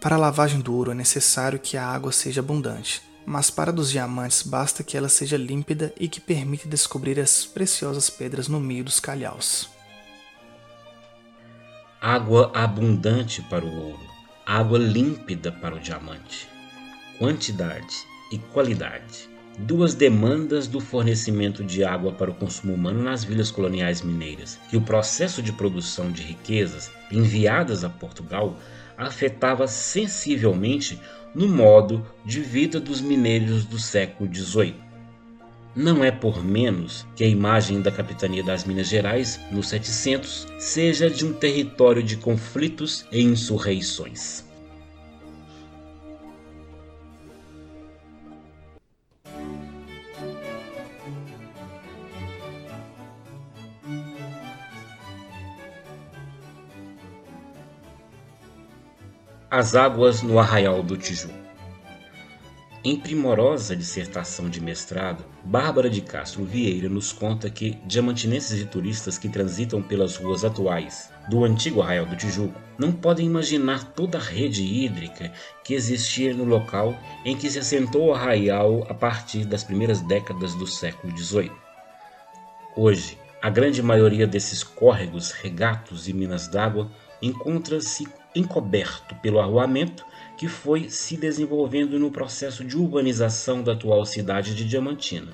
Para 0.05 0.17
a 0.17 0.19
lavagem 0.19 0.59
do 0.59 0.71
ouro 0.71 0.91
é 0.91 0.93
necessário 0.93 1.57
que 1.57 1.75
a 1.77 1.83
água 1.83 2.11
seja 2.11 2.39
abundante, 2.39 3.01
mas 3.25 3.49
para 3.49 3.71
dos 3.71 3.89
diamantes 3.89 4.43
basta 4.43 4.83
que 4.83 4.95
ela 4.95 5.09
seja 5.09 5.35
límpida 5.35 5.91
e 5.99 6.07
que 6.07 6.21
permita 6.21 6.69
descobrir 6.69 7.19
as 7.19 7.43
preciosas 7.43 8.07
pedras 8.07 8.47
no 8.47 8.59
meio 8.59 8.83
dos 8.83 8.99
calhaus. 8.99 9.67
Água 11.99 12.51
abundante 12.53 13.41
para 13.49 13.65
o 13.65 13.75
ouro, 13.75 14.07
água 14.45 14.77
límpida 14.77 15.51
para 15.51 15.73
o 15.73 15.79
diamante. 15.79 16.47
Quantidade 17.17 17.95
e 18.31 18.37
qualidade. 18.37 19.27
Duas 19.57 19.95
demandas 19.95 20.67
do 20.67 20.79
fornecimento 20.79 21.63
de 21.63 21.83
água 21.83 22.11
para 22.11 22.29
o 22.29 22.35
consumo 22.35 22.75
humano 22.75 23.01
nas 23.01 23.23
vilas 23.23 23.49
coloniais 23.49 24.03
mineiras, 24.03 24.59
que 24.69 24.77
o 24.77 24.81
processo 24.81 25.41
de 25.41 25.51
produção 25.51 26.11
de 26.11 26.21
riquezas 26.21 26.91
enviadas 27.11 27.83
a 27.83 27.89
Portugal 27.89 28.55
afetava 28.97 29.67
sensivelmente 29.67 30.99
no 31.33 31.47
modo 31.47 32.05
de 32.23 32.39
vida 32.39 32.79
dos 32.79 33.01
mineiros 33.01 33.65
do 33.65 33.77
século 33.77 34.33
XVIII. 34.33 34.75
Não 35.75 36.03
é 36.03 36.09
por 36.09 36.41
menos 36.41 37.05
que 37.15 37.23
a 37.23 37.27
imagem 37.27 37.81
da 37.81 37.91
capitania 37.91 38.41
das 38.41 38.63
Minas 38.63 38.87
Gerais, 38.87 39.39
no 39.51 39.61
700, 39.61 40.47
seja 40.57 41.09
de 41.09 41.25
um 41.25 41.33
território 41.33 42.01
de 42.01 42.15
conflitos 42.15 43.05
e 43.11 43.21
insurreições. 43.21 44.45
As 59.57 59.73
águas 59.73 60.21
no 60.21 60.37
Arraial 60.37 60.83
do 60.83 60.97
Tijuco. 60.97 61.33
Em 62.83 62.99
primorosa 62.99 63.73
dissertação 63.73 64.49
de 64.49 64.59
mestrado, 64.59 65.23
Bárbara 65.45 65.89
de 65.89 66.01
Castro 66.01 66.43
Vieira 66.43 66.89
nos 66.89 67.13
conta 67.13 67.49
que 67.49 67.79
diamantinenses 67.85 68.59
e 68.59 68.65
turistas 68.65 69.17
que 69.17 69.29
transitam 69.29 69.81
pelas 69.81 70.17
ruas 70.17 70.43
atuais 70.43 71.09
do 71.29 71.45
antigo 71.45 71.81
Arraial 71.81 72.05
do 72.05 72.17
Tijuco 72.17 72.59
não 72.77 72.91
podem 72.91 73.27
imaginar 73.27 73.93
toda 73.93 74.17
a 74.17 74.21
rede 74.21 74.61
hídrica 74.61 75.31
que 75.63 75.73
existia 75.73 76.33
no 76.33 76.43
local 76.43 76.93
em 77.23 77.37
que 77.37 77.49
se 77.49 77.57
assentou 77.57 78.07
o 78.07 78.13
arraial 78.13 78.85
a 78.89 78.93
partir 78.93 79.45
das 79.45 79.63
primeiras 79.63 80.01
décadas 80.01 80.53
do 80.55 80.67
século 80.67 81.17
XVIII. 81.17 81.53
Hoje, 82.75 83.17
a 83.41 83.49
grande 83.49 83.81
maioria 83.81 84.27
desses 84.27 84.63
córregos, 84.63 85.31
regatos 85.31 86.09
e 86.09 86.13
minas 86.13 86.49
d'água 86.49 86.91
encontra-se 87.21 88.05
encoberto 88.35 89.15
pelo 89.15 89.39
arruamento 89.39 90.05
que 90.37 90.47
foi 90.47 90.89
se 90.89 91.15
desenvolvendo 91.15 91.97
no 91.97 92.11
processo 92.11 92.63
de 92.63 92.77
urbanização 92.77 93.63
da 93.63 93.71
atual 93.71 94.05
cidade 94.05 94.53
de 94.53 94.65
Diamantina. 94.65 95.31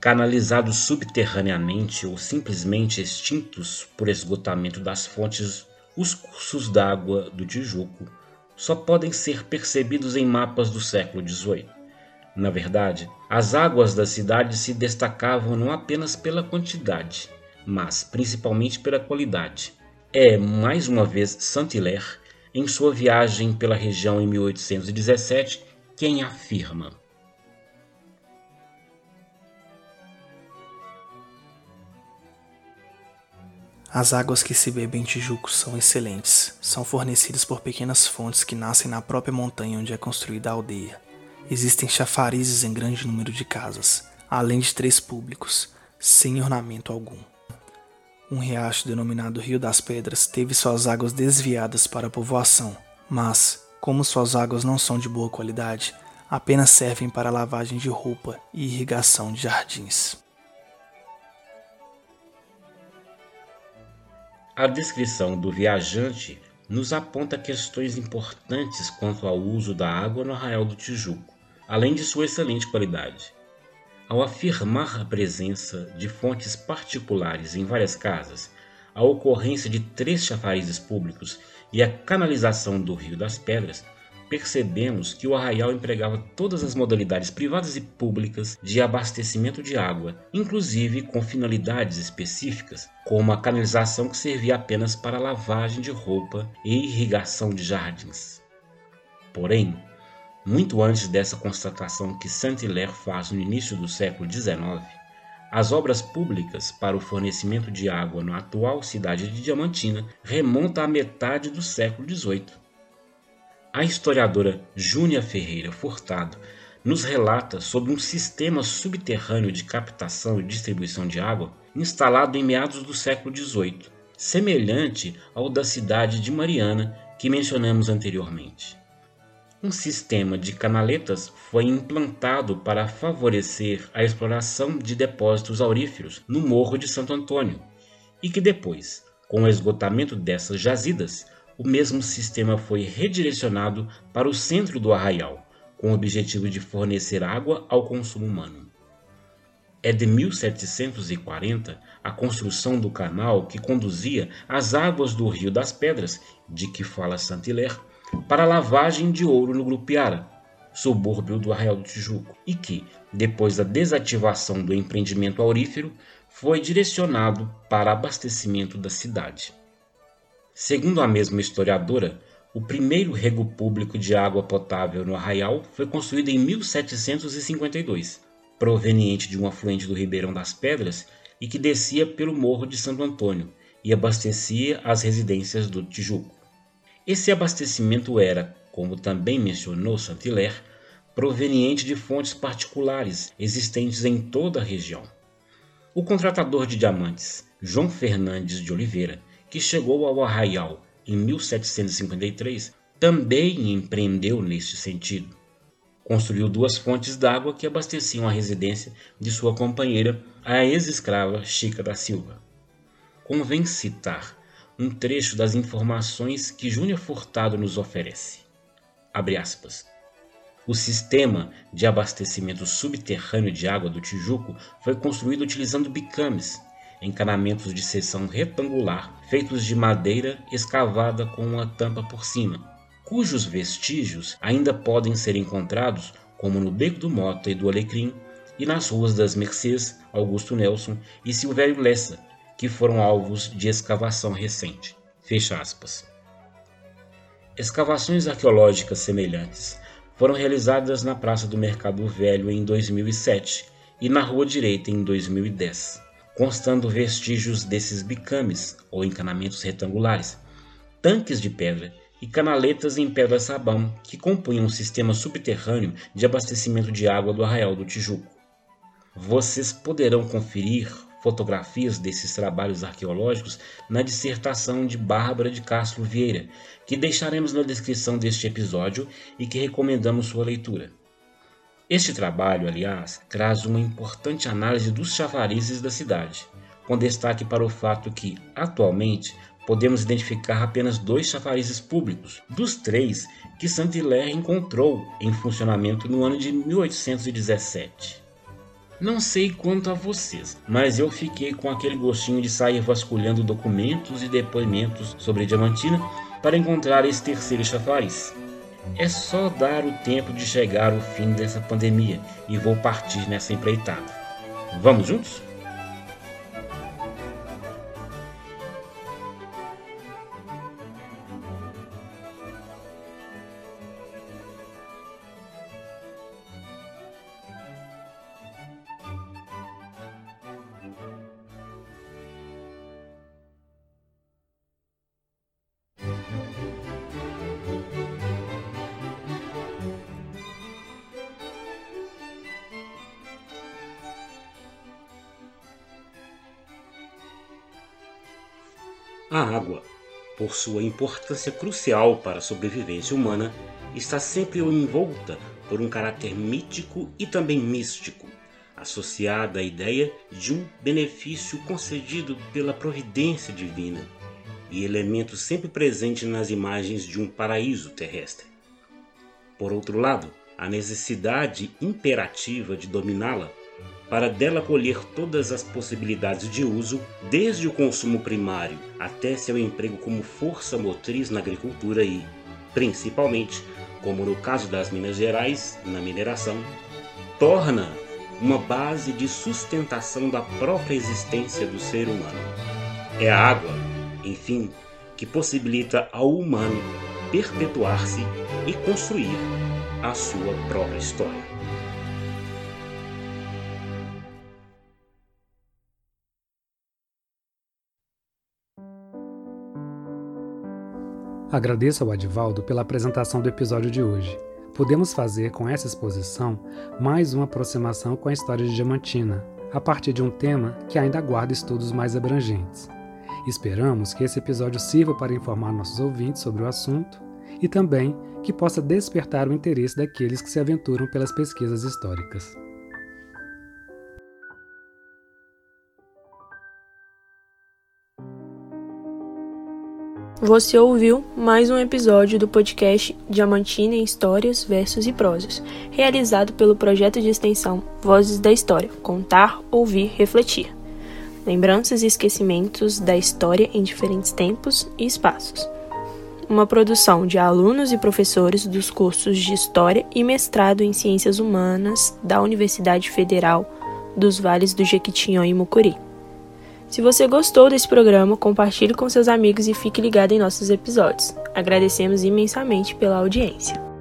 Canalizados 0.00 0.78
subterraneamente 0.78 2.06
ou 2.06 2.16
simplesmente 2.16 3.00
extintos 3.00 3.86
por 3.96 4.08
esgotamento 4.08 4.80
das 4.80 5.06
fontes, 5.06 5.66
os 5.96 6.14
cursos 6.14 6.68
d'água 6.68 7.30
do 7.30 7.44
Tijuco 7.44 8.06
só 8.56 8.74
podem 8.74 9.12
ser 9.12 9.44
percebidos 9.44 10.16
em 10.16 10.24
mapas 10.24 10.70
do 10.70 10.80
século 10.80 11.26
XVIII. 11.26 11.66
Na 12.34 12.50
verdade, 12.50 13.10
as 13.28 13.54
águas 13.54 13.94
da 13.94 14.06
cidade 14.06 14.56
se 14.56 14.72
destacavam 14.72 15.56
não 15.56 15.70
apenas 15.70 16.16
pela 16.16 16.42
quantidade, 16.42 17.28
mas 17.66 18.02
principalmente 18.02 18.80
pela 18.80 18.98
qualidade 18.98 19.74
é 20.12 20.36
mais 20.36 20.88
uma 20.88 21.06
vez 21.06 21.36
Saint-Hilaire, 21.40 22.18
em 22.54 22.68
sua 22.68 22.92
viagem 22.92 23.52
pela 23.54 23.74
região 23.74 24.20
em 24.20 24.26
1817, 24.26 25.64
quem 25.96 26.22
afirma: 26.22 26.92
As 33.90 34.12
águas 34.12 34.42
que 34.42 34.54
se 34.54 34.70
bebem 34.70 35.02
em 35.02 35.04
Tijuco 35.04 35.50
são 35.50 35.76
excelentes. 35.76 36.56
São 36.60 36.82
fornecidas 36.82 37.44
por 37.44 37.60
pequenas 37.60 38.06
fontes 38.06 38.42
que 38.42 38.54
nascem 38.54 38.90
na 38.90 39.02
própria 39.02 39.32
montanha 39.32 39.78
onde 39.78 39.92
é 39.92 39.98
construída 39.98 40.50
a 40.50 40.54
aldeia. 40.54 41.00
Existem 41.50 41.88
chafarizes 41.88 42.64
em 42.64 42.72
grande 42.72 43.06
número 43.06 43.30
de 43.30 43.44
casas, 43.44 44.08
além 44.30 44.60
de 44.60 44.74
três 44.74 44.98
públicos, 44.98 45.70
sem 45.98 46.40
ornamento 46.40 46.90
algum. 46.90 47.31
Um 48.32 48.38
riacho 48.38 48.88
denominado 48.88 49.42
Rio 49.42 49.60
das 49.60 49.78
Pedras 49.78 50.26
teve 50.26 50.54
suas 50.54 50.86
águas 50.86 51.12
desviadas 51.12 51.86
para 51.86 52.06
a 52.06 52.10
povoação, 52.10 52.74
mas, 53.06 53.62
como 53.78 54.02
suas 54.02 54.34
águas 54.34 54.64
não 54.64 54.78
são 54.78 54.98
de 54.98 55.06
boa 55.06 55.28
qualidade, 55.28 55.94
apenas 56.30 56.70
servem 56.70 57.10
para 57.10 57.28
lavagem 57.28 57.76
de 57.76 57.90
roupa 57.90 58.40
e 58.54 58.64
irrigação 58.64 59.34
de 59.34 59.42
jardins. 59.42 60.16
A 64.56 64.66
descrição 64.66 65.38
do 65.38 65.52
viajante 65.52 66.40
nos 66.66 66.94
aponta 66.94 67.36
questões 67.36 67.98
importantes 67.98 68.88
quanto 68.88 69.28
ao 69.28 69.36
uso 69.36 69.74
da 69.74 69.90
água 69.90 70.24
no 70.24 70.32
Arraial 70.32 70.64
do 70.64 70.74
Tijuco, 70.74 71.34
além 71.68 71.94
de 71.94 72.02
sua 72.02 72.24
excelente 72.24 72.66
qualidade. 72.70 73.30
Ao 74.08 74.22
afirmar 74.22 75.00
a 75.00 75.04
presença 75.04 75.92
de 75.96 76.08
fontes 76.08 76.54
particulares 76.54 77.54
em 77.54 77.64
várias 77.64 77.96
casas, 77.96 78.50
a 78.94 79.02
ocorrência 79.02 79.70
de 79.70 79.80
três 79.80 80.24
chafarizes 80.24 80.78
públicos 80.78 81.38
e 81.72 81.82
a 81.82 81.90
canalização 81.90 82.80
do 82.80 82.94
Rio 82.94 83.16
das 83.16 83.38
Pedras, 83.38 83.84
percebemos 84.28 85.12
que 85.12 85.26
o 85.26 85.34
arraial 85.34 85.72
empregava 85.72 86.16
todas 86.34 86.64
as 86.64 86.74
modalidades 86.74 87.30
privadas 87.30 87.76
e 87.76 87.82
públicas 87.82 88.58
de 88.62 88.80
abastecimento 88.80 89.62
de 89.62 89.76
água, 89.76 90.16
inclusive 90.32 91.02
com 91.02 91.20
finalidades 91.20 91.98
específicas, 91.98 92.88
como 93.06 93.30
a 93.30 93.40
canalização 93.40 94.08
que 94.08 94.16
servia 94.16 94.54
apenas 94.54 94.96
para 94.96 95.18
lavagem 95.18 95.82
de 95.82 95.90
roupa 95.90 96.50
e 96.64 96.86
irrigação 96.86 97.50
de 97.50 97.62
jardins. 97.62 98.42
Porém, 99.34 99.76
muito 100.44 100.82
antes 100.82 101.08
dessa 101.08 101.36
constatação 101.36 102.18
que 102.18 102.28
Saint-Hilaire 102.28 102.92
faz 102.92 103.30
no 103.30 103.40
início 103.40 103.76
do 103.76 103.86
século 103.86 104.30
XIX, 104.30 104.82
as 105.50 105.70
obras 105.70 106.00
públicas 106.00 106.72
para 106.72 106.96
o 106.96 107.00
fornecimento 107.00 107.70
de 107.70 107.88
água 107.88 108.24
na 108.24 108.38
atual 108.38 108.82
cidade 108.82 109.28
de 109.28 109.42
Diamantina 109.42 110.06
remontam 110.22 110.84
à 110.84 110.88
metade 110.88 111.50
do 111.50 111.60
século 111.60 112.08
XVIII. 112.08 112.46
A 113.72 113.84
historiadora 113.84 114.60
Júnia 114.74 115.22
Ferreira 115.22 115.70
Furtado 115.70 116.38
nos 116.84 117.04
relata 117.04 117.60
sobre 117.60 117.92
um 117.92 117.98
sistema 117.98 118.62
subterrâneo 118.62 119.52
de 119.52 119.64
captação 119.64 120.40
e 120.40 120.42
distribuição 120.42 121.06
de 121.06 121.20
água 121.20 121.52
instalado 121.76 122.36
em 122.36 122.42
meados 122.42 122.82
do 122.82 122.92
século 122.92 123.34
XVIII, 123.34 123.86
semelhante 124.16 125.18
ao 125.34 125.48
da 125.48 125.64
cidade 125.64 126.20
de 126.20 126.32
Mariana 126.32 126.98
que 127.18 127.30
mencionamos 127.30 127.88
anteriormente. 127.88 128.81
Um 129.64 129.70
sistema 129.70 130.36
de 130.36 130.54
canaletas 130.54 131.28
foi 131.28 131.66
implantado 131.66 132.56
para 132.56 132.88
favorecer 132.88 133.88
a 133.94 134.02
exploração 134.02 134.76
de 134.76 134.96
depósitos 134.96 135.60
auríferos 135.60 136.20
no 136.26 136.40
Morro 136.40 136.76
de 136.76 136.88
Santo 136.88 137.12
Antônio, 137.12 137.62
e 138.20 138.28
que 138.28 138.40
depois, 138.40 139.04
com 139.28 139.44
o 139.44 139.48
esgotamento 139.48 140.16
dessas 140.16 140.60
jazidas, 140.60 141.26
o 141.56 141.64
mesmo 141.64 142.02
sistema 142.02 142.58
foi 142.58 142.82
redirecionado 142.82 143.86
para 144.12 144.28
o 144.28 144.34
centro 144.34 144.80
do 144.80 144.92
arraial, 144.92 145.46
com 145.78 145.92
o 145.92 145.94
objetivo 145.94 146.50
de 146.50 146.58
fornecer 146.58 147.22
água 147.22 147.64
ao 147.68 147.86
consumo 147.86 148.26
humano. 148.26 148.68
É 149.80 149.92
de 149.92 150.08
1740 150.08 151.78
a 152.02 152.10
construção 152.10 152.80
do 152.80 152.90
canal 152.90 153.46
que 153.46 153.60
conduzia 153.60 154.28
as 154.48 154.74
águas 154.74 155.14
do 155.14 155.28
Rio 155.28 155.52
das 155.52 155.70
Pedras, 155.70 156.20
de 156.48 156.66
que 156.66 156.82
fala 156.82 157.16
Saint-Hilaire, 157.16 157.78
para 158.28 158.44
lavagem 158.44 159.10
de 159.10 159.24
ouro 159.24 159.54
no 159.54 159.64
Grupiara, 159.64 160.26
subúrbio 160.72 161.38
do 161.38 161.52
Arraial 161.52 161.76
do 161.76 161.82
Tijuco, 161.82 162.36
e 162.46 162.54
que, 162.54 162.84
depois 163.12 163.56
da 163.56 163.64
desativação 163.64 164.64
do 164.64 164.74
empreendimento 164.74 165.42
aurífero, 165.42 165.92
foi 166.28 166.60
direcionado 166.60 167.52
para 167.68 167.92
abastecimento 167.92 168.78
da 168.78 168.88
cidade. 168.88 169.52
Segundo 170.54 171.00
a 171.00 171.08
mesma 171.08 171.40
historiadora, 171.40 172.20
o 172.54 172.60
primeiro 172.60 173.12
rego 173.12 173.44
público 173.44 173.98
de 173.98 174.14
água 174.14 174.42
potável 174.42 175.04
no 175.04 175.14
Arraial 175.14 175.62
foi 175.72 175.86
construído 175.86 176.28
em 176.28 176.38
1752, 176.38 178.20
proveniente 178.58 179.28
de 179.28 179.40
um 179.40 179.46
afluente 179.46 179.86
do 179.86 179.94
Ribeirão 179.94 180.32
das 180.32 180.52
Pedras 180.52 181.06
e 181.40 181.48
que 181.48 181.58
descia 181.58 182.06
pelo 182.06 182.34
Morro 182.34 182.66
de 182.66 182.76
Santo 182.76 183.02
Antônio 183.02 183.52
e 183.82 183.92
abastecia 183.92 184.80
as 184.84 185.02
residências 185.02 185.68
do 185.68 185.82
Tijuco. 185.82 186.41
Esse 187.04 187.32
abastecimento 187.32 188.20
era, 188.20 188.54
como 188.70 188.94
também 188.94 189.36
mencionou 189.36 189.98
Saint-Hilaire, 189.98 190.54
proveniente 191.16 191.84
de 191.84 191.96
fontes 191.96 192.32
particulares 192.32 193.32
existentes 193.36 194.04
em 194.04 194.20
toda 194.20 194.60
a 194.60 194.64
região. 194.64 195.02
O 195.92 196.04
contratador 196.04 196.64
de 196.64 196.76
diamantes, 196.76 197.44
João 197.60 197.90
Fernandes 197.90 198.60
de 198.60 198.72
Oliveira, 198.72 199.20
que 199.50 199.60
chegou 199.60 200.06
ao 200.06 200.22
Arraial 200.22 200.86
em 201.04 201.16
1753, 201.16 202.72
também 203.00 203.72
empreendeu 203.72 204.40
neste 204.40 204.76
sentido. 204.76 205.36
Construiu 206.04 206.48
duas 206.48 206.78
fontes 206.78 207.16
d'água 207.16 207.52
que 207.52 207.66
abasteciam 207.66 208.28
a 208.28 208.32
residência 208.32 208.92
de 209.18 209.30
sua 209.32 209.56
companheira, 209.56 210.22
a 210.44 210.64
ex-escrava 210.64 211.44
Chica 211.44 211.82
da 211.82 211.94
Silva. 211.94 212.40
Convém 213.24 213.64
citar 213.64 214.40
um 214.82 214.90
trecho 214.90 215.36
das 215.36 215.54
informações 215.54 216.50
que 216.50 216.68
Júnior 216.68 216.98
Furtado 216.98 217.56
nos 217.56 217.78
oferece. 217.78 218.40
O 220.66 220.74
sistema 220.74 221.52
de 221.72 221.86
abastecimento 221.86 222.66
subterrâneo 222.66 223.52
de 223.52 223.68
água 223.68 223.88
do 223.88 224.00
Tijuco 224.00 224.56
foi 224.82 224.96
construído 224.96 225.42
utilizando 225.42 225.88
bicames, 225.88 226.60
encanamentos 227.00 227.72
de 227.72 227.80
seção 227.80 228.26
retangular 228.26 229.20
feitos 229.30 229.64
de 229.64 229.76
madeira 229.76 230.38
escavada 230.50 231.26
com 231.26 231.46
uma 231.46 231.66
tampa 231.66 232.02
por 232.02 232.24
cima, 232.24 232.76
cujos 233.04 233.44
vestígios 233.44 234.36
ainda 234.40 234.74
podem 234.74 235.14
ser 235.14 235.36
encontrados, 235.36 236.12
como 236.38 236.58
no 236.58 236.72
Beco 236.72 236.98
do 236.98 237.10
Mota 237.10 237.50
e 237.50 237.54
do 237.54 237.68
Alecrim, 237.68 238.12
e 238.58 238.66
nas 238.66 238.88
ruas 238.88 239.14
das 239.14 239.36
Mercês, 239.36 240.00
Augusto 240.12 240.56
Nelson 240.56 240.96
e 241.24 241.32
Silvério 241.32 241.80
Lessa, 241.80 242.18
que 242.62 242.68
foram 242.68 243.02
alvos 243.02 243.50
de 243.50 243.68
escavação 243.68 244.30
recente. 244.30 244.96
Fecha 245.20 245.60
aspas. 245.60 246.06
Escavações 247.58 248.28
arqueológicas 248.28 249.00
semelhantes 249.00 249.80
foram 250.14 250.32
realizadas 250.32 251.02
na 251.02 251.12
Praça 251.12 251.48
do 251.48 251.58
Mercado 251.58 252.06
Velho 252.06 252.48
em 252.48 252.64
2007 252.64 253.64
e 254.00 254.08
na 254.08 254.20
Rua 254.20 254.46
Direita 254.46 254.92
em 254.92 255.02
2010, 255.02 256.00
constando 256.36 256.88
vestígios 256.88 257.64
desses 257.64 258.00
bicames 258.00 258.76
ou 258.92 259.04
encanamentos 259.04 259.60
retangulares, 259.60 260.38
tanques 261.02 261.40
de 261.40 261.50
pedra 261.50 261.92
e 262.20 262.28
canaletas 262.28 262.96
em 262.96 263.10
pedra-sabão 263.10 263.92
que 264.04 264.16
compunham 264.16 264.66
um 264.66 264.70
sistema 264.70 265.14
subterrâneo 265.14 265.94
de 266.14 266.24
abastecimento 266.24 266.92
de 266.92 267.08
água 267.08 267.32
do 267.32 267.42
Arraial 267.42 267.74
do 267.74 267.84
Tijuco. 267.84 268.30
Vocês 269.16 269.72
poderão 269.72 270.28
conferir 270.28 271.10
fotografias 271.22 271.98
desses 271.98 272.34
trabalhos 272.34 272.82
arqueológicos 272.82 273.58
na 273.88 274.02
dissertação 274.02 274.84
de 274.86 274.98
Bárbara 274.98 275.50
de 275.50 275.62
Castro 275.62 276.02
Vieira, 276.02 276.48
que 276.84 276.96
deixaremos 276.96 277.52
na 277.52 277.62
descrição 277.62 278.18
deste 278.18 278.46
episódio 278.46 279.08
e 279.38 279.46
que 279.46 279.58
recomendamos 279.58 280.26
sua 280.26 280.44
leitura. 280.44 280.90
Este 281.88 282.12
trabalho, 282.12 282.66
aliás, 282.66 283.20
traz 283.28 283.64
uma 283.64 283.78
importante 283.78 284.48
análise 284.48 284.90
dos 284.90 285.14
chavarizes 285.14 285.80
da 285.80 285.90
cidade, 285.90 286.46
com 286.86 286.98
destaque 286.98 287.44
para 287.44 287.64
o 287.64 287.68
fato 287.68 288.10
que, 288.10 288.36
atualmente, 288.54 289.36
podemos 289.66 290.02
identificar 290.02 290.62
apenas 290.62 290.98
dois 290.98 291.28
chafarizes 291.28 291.78
públicos, 291.78 292.42
dos 292.48 292.76
três 292.76 293.26
que 293.60 293.68
Saint-Hilaire 293.68 294.32
encontrou 294.32 295.06
em 295.20 295.32
funcionamento 295.32 296.08
no 296.08 296.24
ano 296.24 296.36
de 296.36 296.50
1817. 296.50 298.21
Não 299.02 299.18
sei 299.18 299.50
quanto 299.50 299.90
a 299.90 299.94
vocês, 299.94 300.56
mas 300.68 301.00
eu 301.00 301.10
fiquei 301.10 301.52
com 301.52 301.68
aquele 301.68 301.96
gostinho 301.96 302.40
de 302.40 302.48
sair 302.48 302.80
vasculhando 302.80 303.42
documentos 303.42 304.22
e 304.22 304.28
depoimentos 304.28 305.16
sobre 305.18 305.44
Diamantina 305.44 306.00
para 306.40 306.56
encontrar 306.56 307.04
esse 307.04 307.20
terceiro 307.20 307.64
chafariz. 307.64 308.32
É 308.96 309.08
só 309.08 309.48
dar 309.48 309.84
o 309.84 309.90
tempo 310.04 310.32
de 310.32 310.46
chegar 310.46 310.92
o 310.92 311.00
fim 311.00 311.32
dessa 311.32 311.60
pandemia 311.60 312.20
e 312.48 312.56
vou 312.56 312.76
partir 312.76 313.28
nessa 313.28 313.52
empreitada. 313.52 314.06
Vamos 314.80 315.08
juntos? 315.08 315.42
A 349.34 349.40
água, 349.44 349.82
por 350.36 350.54
sua 350.54 350.82
importância 350.82 351.50
crucial 351.50 352.18
para 352.18 352.36
a 352.36 352.42
sobrevivência 352.42 353.16
humana, 353.16 353.50
está 353.94 354.18
sempre 354.18 354.58
envolta 354.58 355.38
por 355.70 355.80
um 355.80 355.88
caráter 355.88 356.34
mítico 356.34 357.10
e 357.18 357.26
também 357.26 357.58
místico, 357.58 358.28
associada 358.76 359.60
à 359.60 359.62
ideia 359.62 360.12
de 360.30 360.52
um 360.52 360.66
benefício 360.82 361.56
concedido 361.62 362.36
pela 362.52 362.74
providência 362.74 363.54
divina 363.54 364.06
e 364.70 364.84
elemento 364.84 365.34
sempre 365.34 365.68
presente 365.68 366.26
nas 366.26 366.50
imagens 366.50 367.02
de 367.02 367.18
um 367.18 367.26
paraíso 367.26 367.88
terrestre. 367.88 368.44
Por 369.58 369.72
outro 369.72 369.98
lado, 369.98 370.30
a 370.58 370.68
necessidade 370.68 371.70
imperativa 371.80 372.76
de 372.76 372.86
dominá-la 372.86 373.50
para 374.12 374.28
dela 374.28 374.60
colher 374.60 375.02
todas 375.16 375.50
as 375.50 375.62
possibilidades 375.62 376.50
de 376.50 376.66
uso, 376.66 377.00
desde 377.30 377.66
o 377.66 377.72
consumo 377.72 378.20
primário 378.20 378.78
até 379.00 379.34
seu 379.38 379.56
emprego 379.56 379.96
como 379.96 380.22
força 380.22 380.76
motriz 380.76 381.30
na 381.30 381.40
agricultura 381.40 382.04
e, 382.04 382.22
principalmente, 382.74 383.64
como 384.02 384.26
no 384.26 384.36
caso 384.36 384.68
das 384.68 384.90
Minas 384.90 385.16
Gerais, 385.16 385.78
na 385.86 385.98
mineração, 385.98 386.62
torna 387.38 387.90
uma 388.38 388.58
base 388.58 389.12
de 389.12 389.26
sustentação 389.26 390.28
da 390.28 390.42
própria 390.42 390.94
existência 390.94 391.66
do 391.66 391.78
ser 391.78 392.06
humano. 392.06 392.38
É 393.18 393.30
a 393.30 393.38
água, 393.38 393.72
enfim, 394.22 394.70
que 395.16 395.24
possibilita 395.24 396.06
ao 396.12 396.36
humano 396.36 396.82
perpetuar-se 397.30 398.20
e 398.66 398.74
construir 398.74 399.38
a 400.02 400.12
sua 400.12 400.52
própria 400.68 400.98
história. 400.98 401.51
Agradeço 411.52 412.02
ao 412.02 412.10
Adivaldo 412.10 412.62
pela 412.62 412.80
apresentação 412.80 413.42
do 413.42 413.48
episódio 413.50 413.90
de 413.90 414.02
hoje. 414.02 414.38
podemos 414.72 415.12
fazer 415.12 415.50
com 415.50 415.68
essa 415.68 415.86
exposição 415.86 416.58
mais 416.98 417.34
uma 417.34 417.44
aproximação 417.44 418.16
com 418.16 418.30
a 418.30 418.32
história 418.32 418.66
de 418.66 418.74
Diamantina, 418.74 419.44
a 419.70 419.78
partir 419.78 420.14
de 420.14 420.22
um 420.22 420.30
tema 420.30 420.78
que 420.88 420.98
ainda 420.98 421.18
aguarda 421.18 421.52
estudos 421.52 421.92
mais 421.92 422.16
abrangentes. 422.16 422.88
Esperamos 423.46 424.14
que 424.14 424.24
esse 424.24 424.38
episódio 424.38 424.80
sirva 424.80 425.14
para 425.14 425.34
informar 425.34 425.74
nossos 425.74 426.00
ouvintes 426.00 426.40
sobre 426.40 426.62
o 426.62 426.66
assunto 426.66 427.20
e 427.60 427.68
também 427.68 428.16
que 428.42 428.50
possa 428.50 428.80
despertar 428.80 429.46
o 429.46 429.52
interesse 429.52 429.94
daqueles 429.94 430.40
que 430.40 430.48
se 430.48 430.58
aventuram 430.58 431.06
pelas 431.08 431.32
pesquisas 431.32 431.84
históricas. 431.84 432.56
Você 440.44 440.76
ouviu 440.76 441.24
mais 441.36 441.70
um 441.70 441.78
episódio 441.78 442.36
do 442.36 442.48
podcast 442.48 443.16
Diamantina 443.30 443.94
em 443.94 444.02
Histórias, 444.02 444.64
Versos 444.64 445.06
e 445.06 445.12
Prosas, 445.12 445.62
realizado 445.92 446.52
pelo 446.54 446.74
projeto 446.74 447.20
de 447.20 447.28
extensão 447.28 447.80
Vozes 448.02 448.40
da 448.40 448.50
História 448.50 448.90
Contar, 449.04 449.60
Ouvir, 449.70 450.10
Refletir. 450.16 450.74
Lembranças 451.46 452.02
e 452.02 452.06
esquecimentos 452.06 452.98
da 452.98 453.16
história 453.16 453.70
em 453.72 453.84
diferentes 453.84 454.32
tempos 454.32 454.90
e 454.98 455.06
espaços. 455.06 455.64
Uma 456.48 456.66
produção 456.66 457.24
de 457.24 457.38
alunos 457.38 457.92
e 457.92 457.98
professores 457.98 458.66
dos 458.66 458.90
cursos 458.90 459.38
de 459.38 459.54
História 459.54 460.04
e 460.12 460.24
Mestrado 460.24 460.80
em 460.80 460.92
Ciências 460.92 461.38
Humanas 461.38 462.18
da 462.20 462.42
Universidade 462.42 463.12
Federal 463.12 463.64
dos 464.16 464.40
Vales 464.40 464.74
do 464.74 464.84
Jequitinhonha 464.84 465.50
e 465.50 465.54
Mucuri. 465.54 465.96
Se 466.92 467.00
você 467.00 467.26
gostou 467.26 467.70
desse 467.70 467.88
programa, 467.88 468.36
compartilhe 468.36 468.92
com 468.92 469.08
seus 469.08 469.26
amigos 469.26 469.66
e 469.66 469.72
fique 469.72 469.98
ligado 469.98 470.32
em 470.32 470.38
nossos 470.38 470.68
episódios. 470.68 471.34
Agradecemos 471.54 472.22
imensamente 472.22 472.94
pela 472.94 473.16
audiência. 473.16 473.91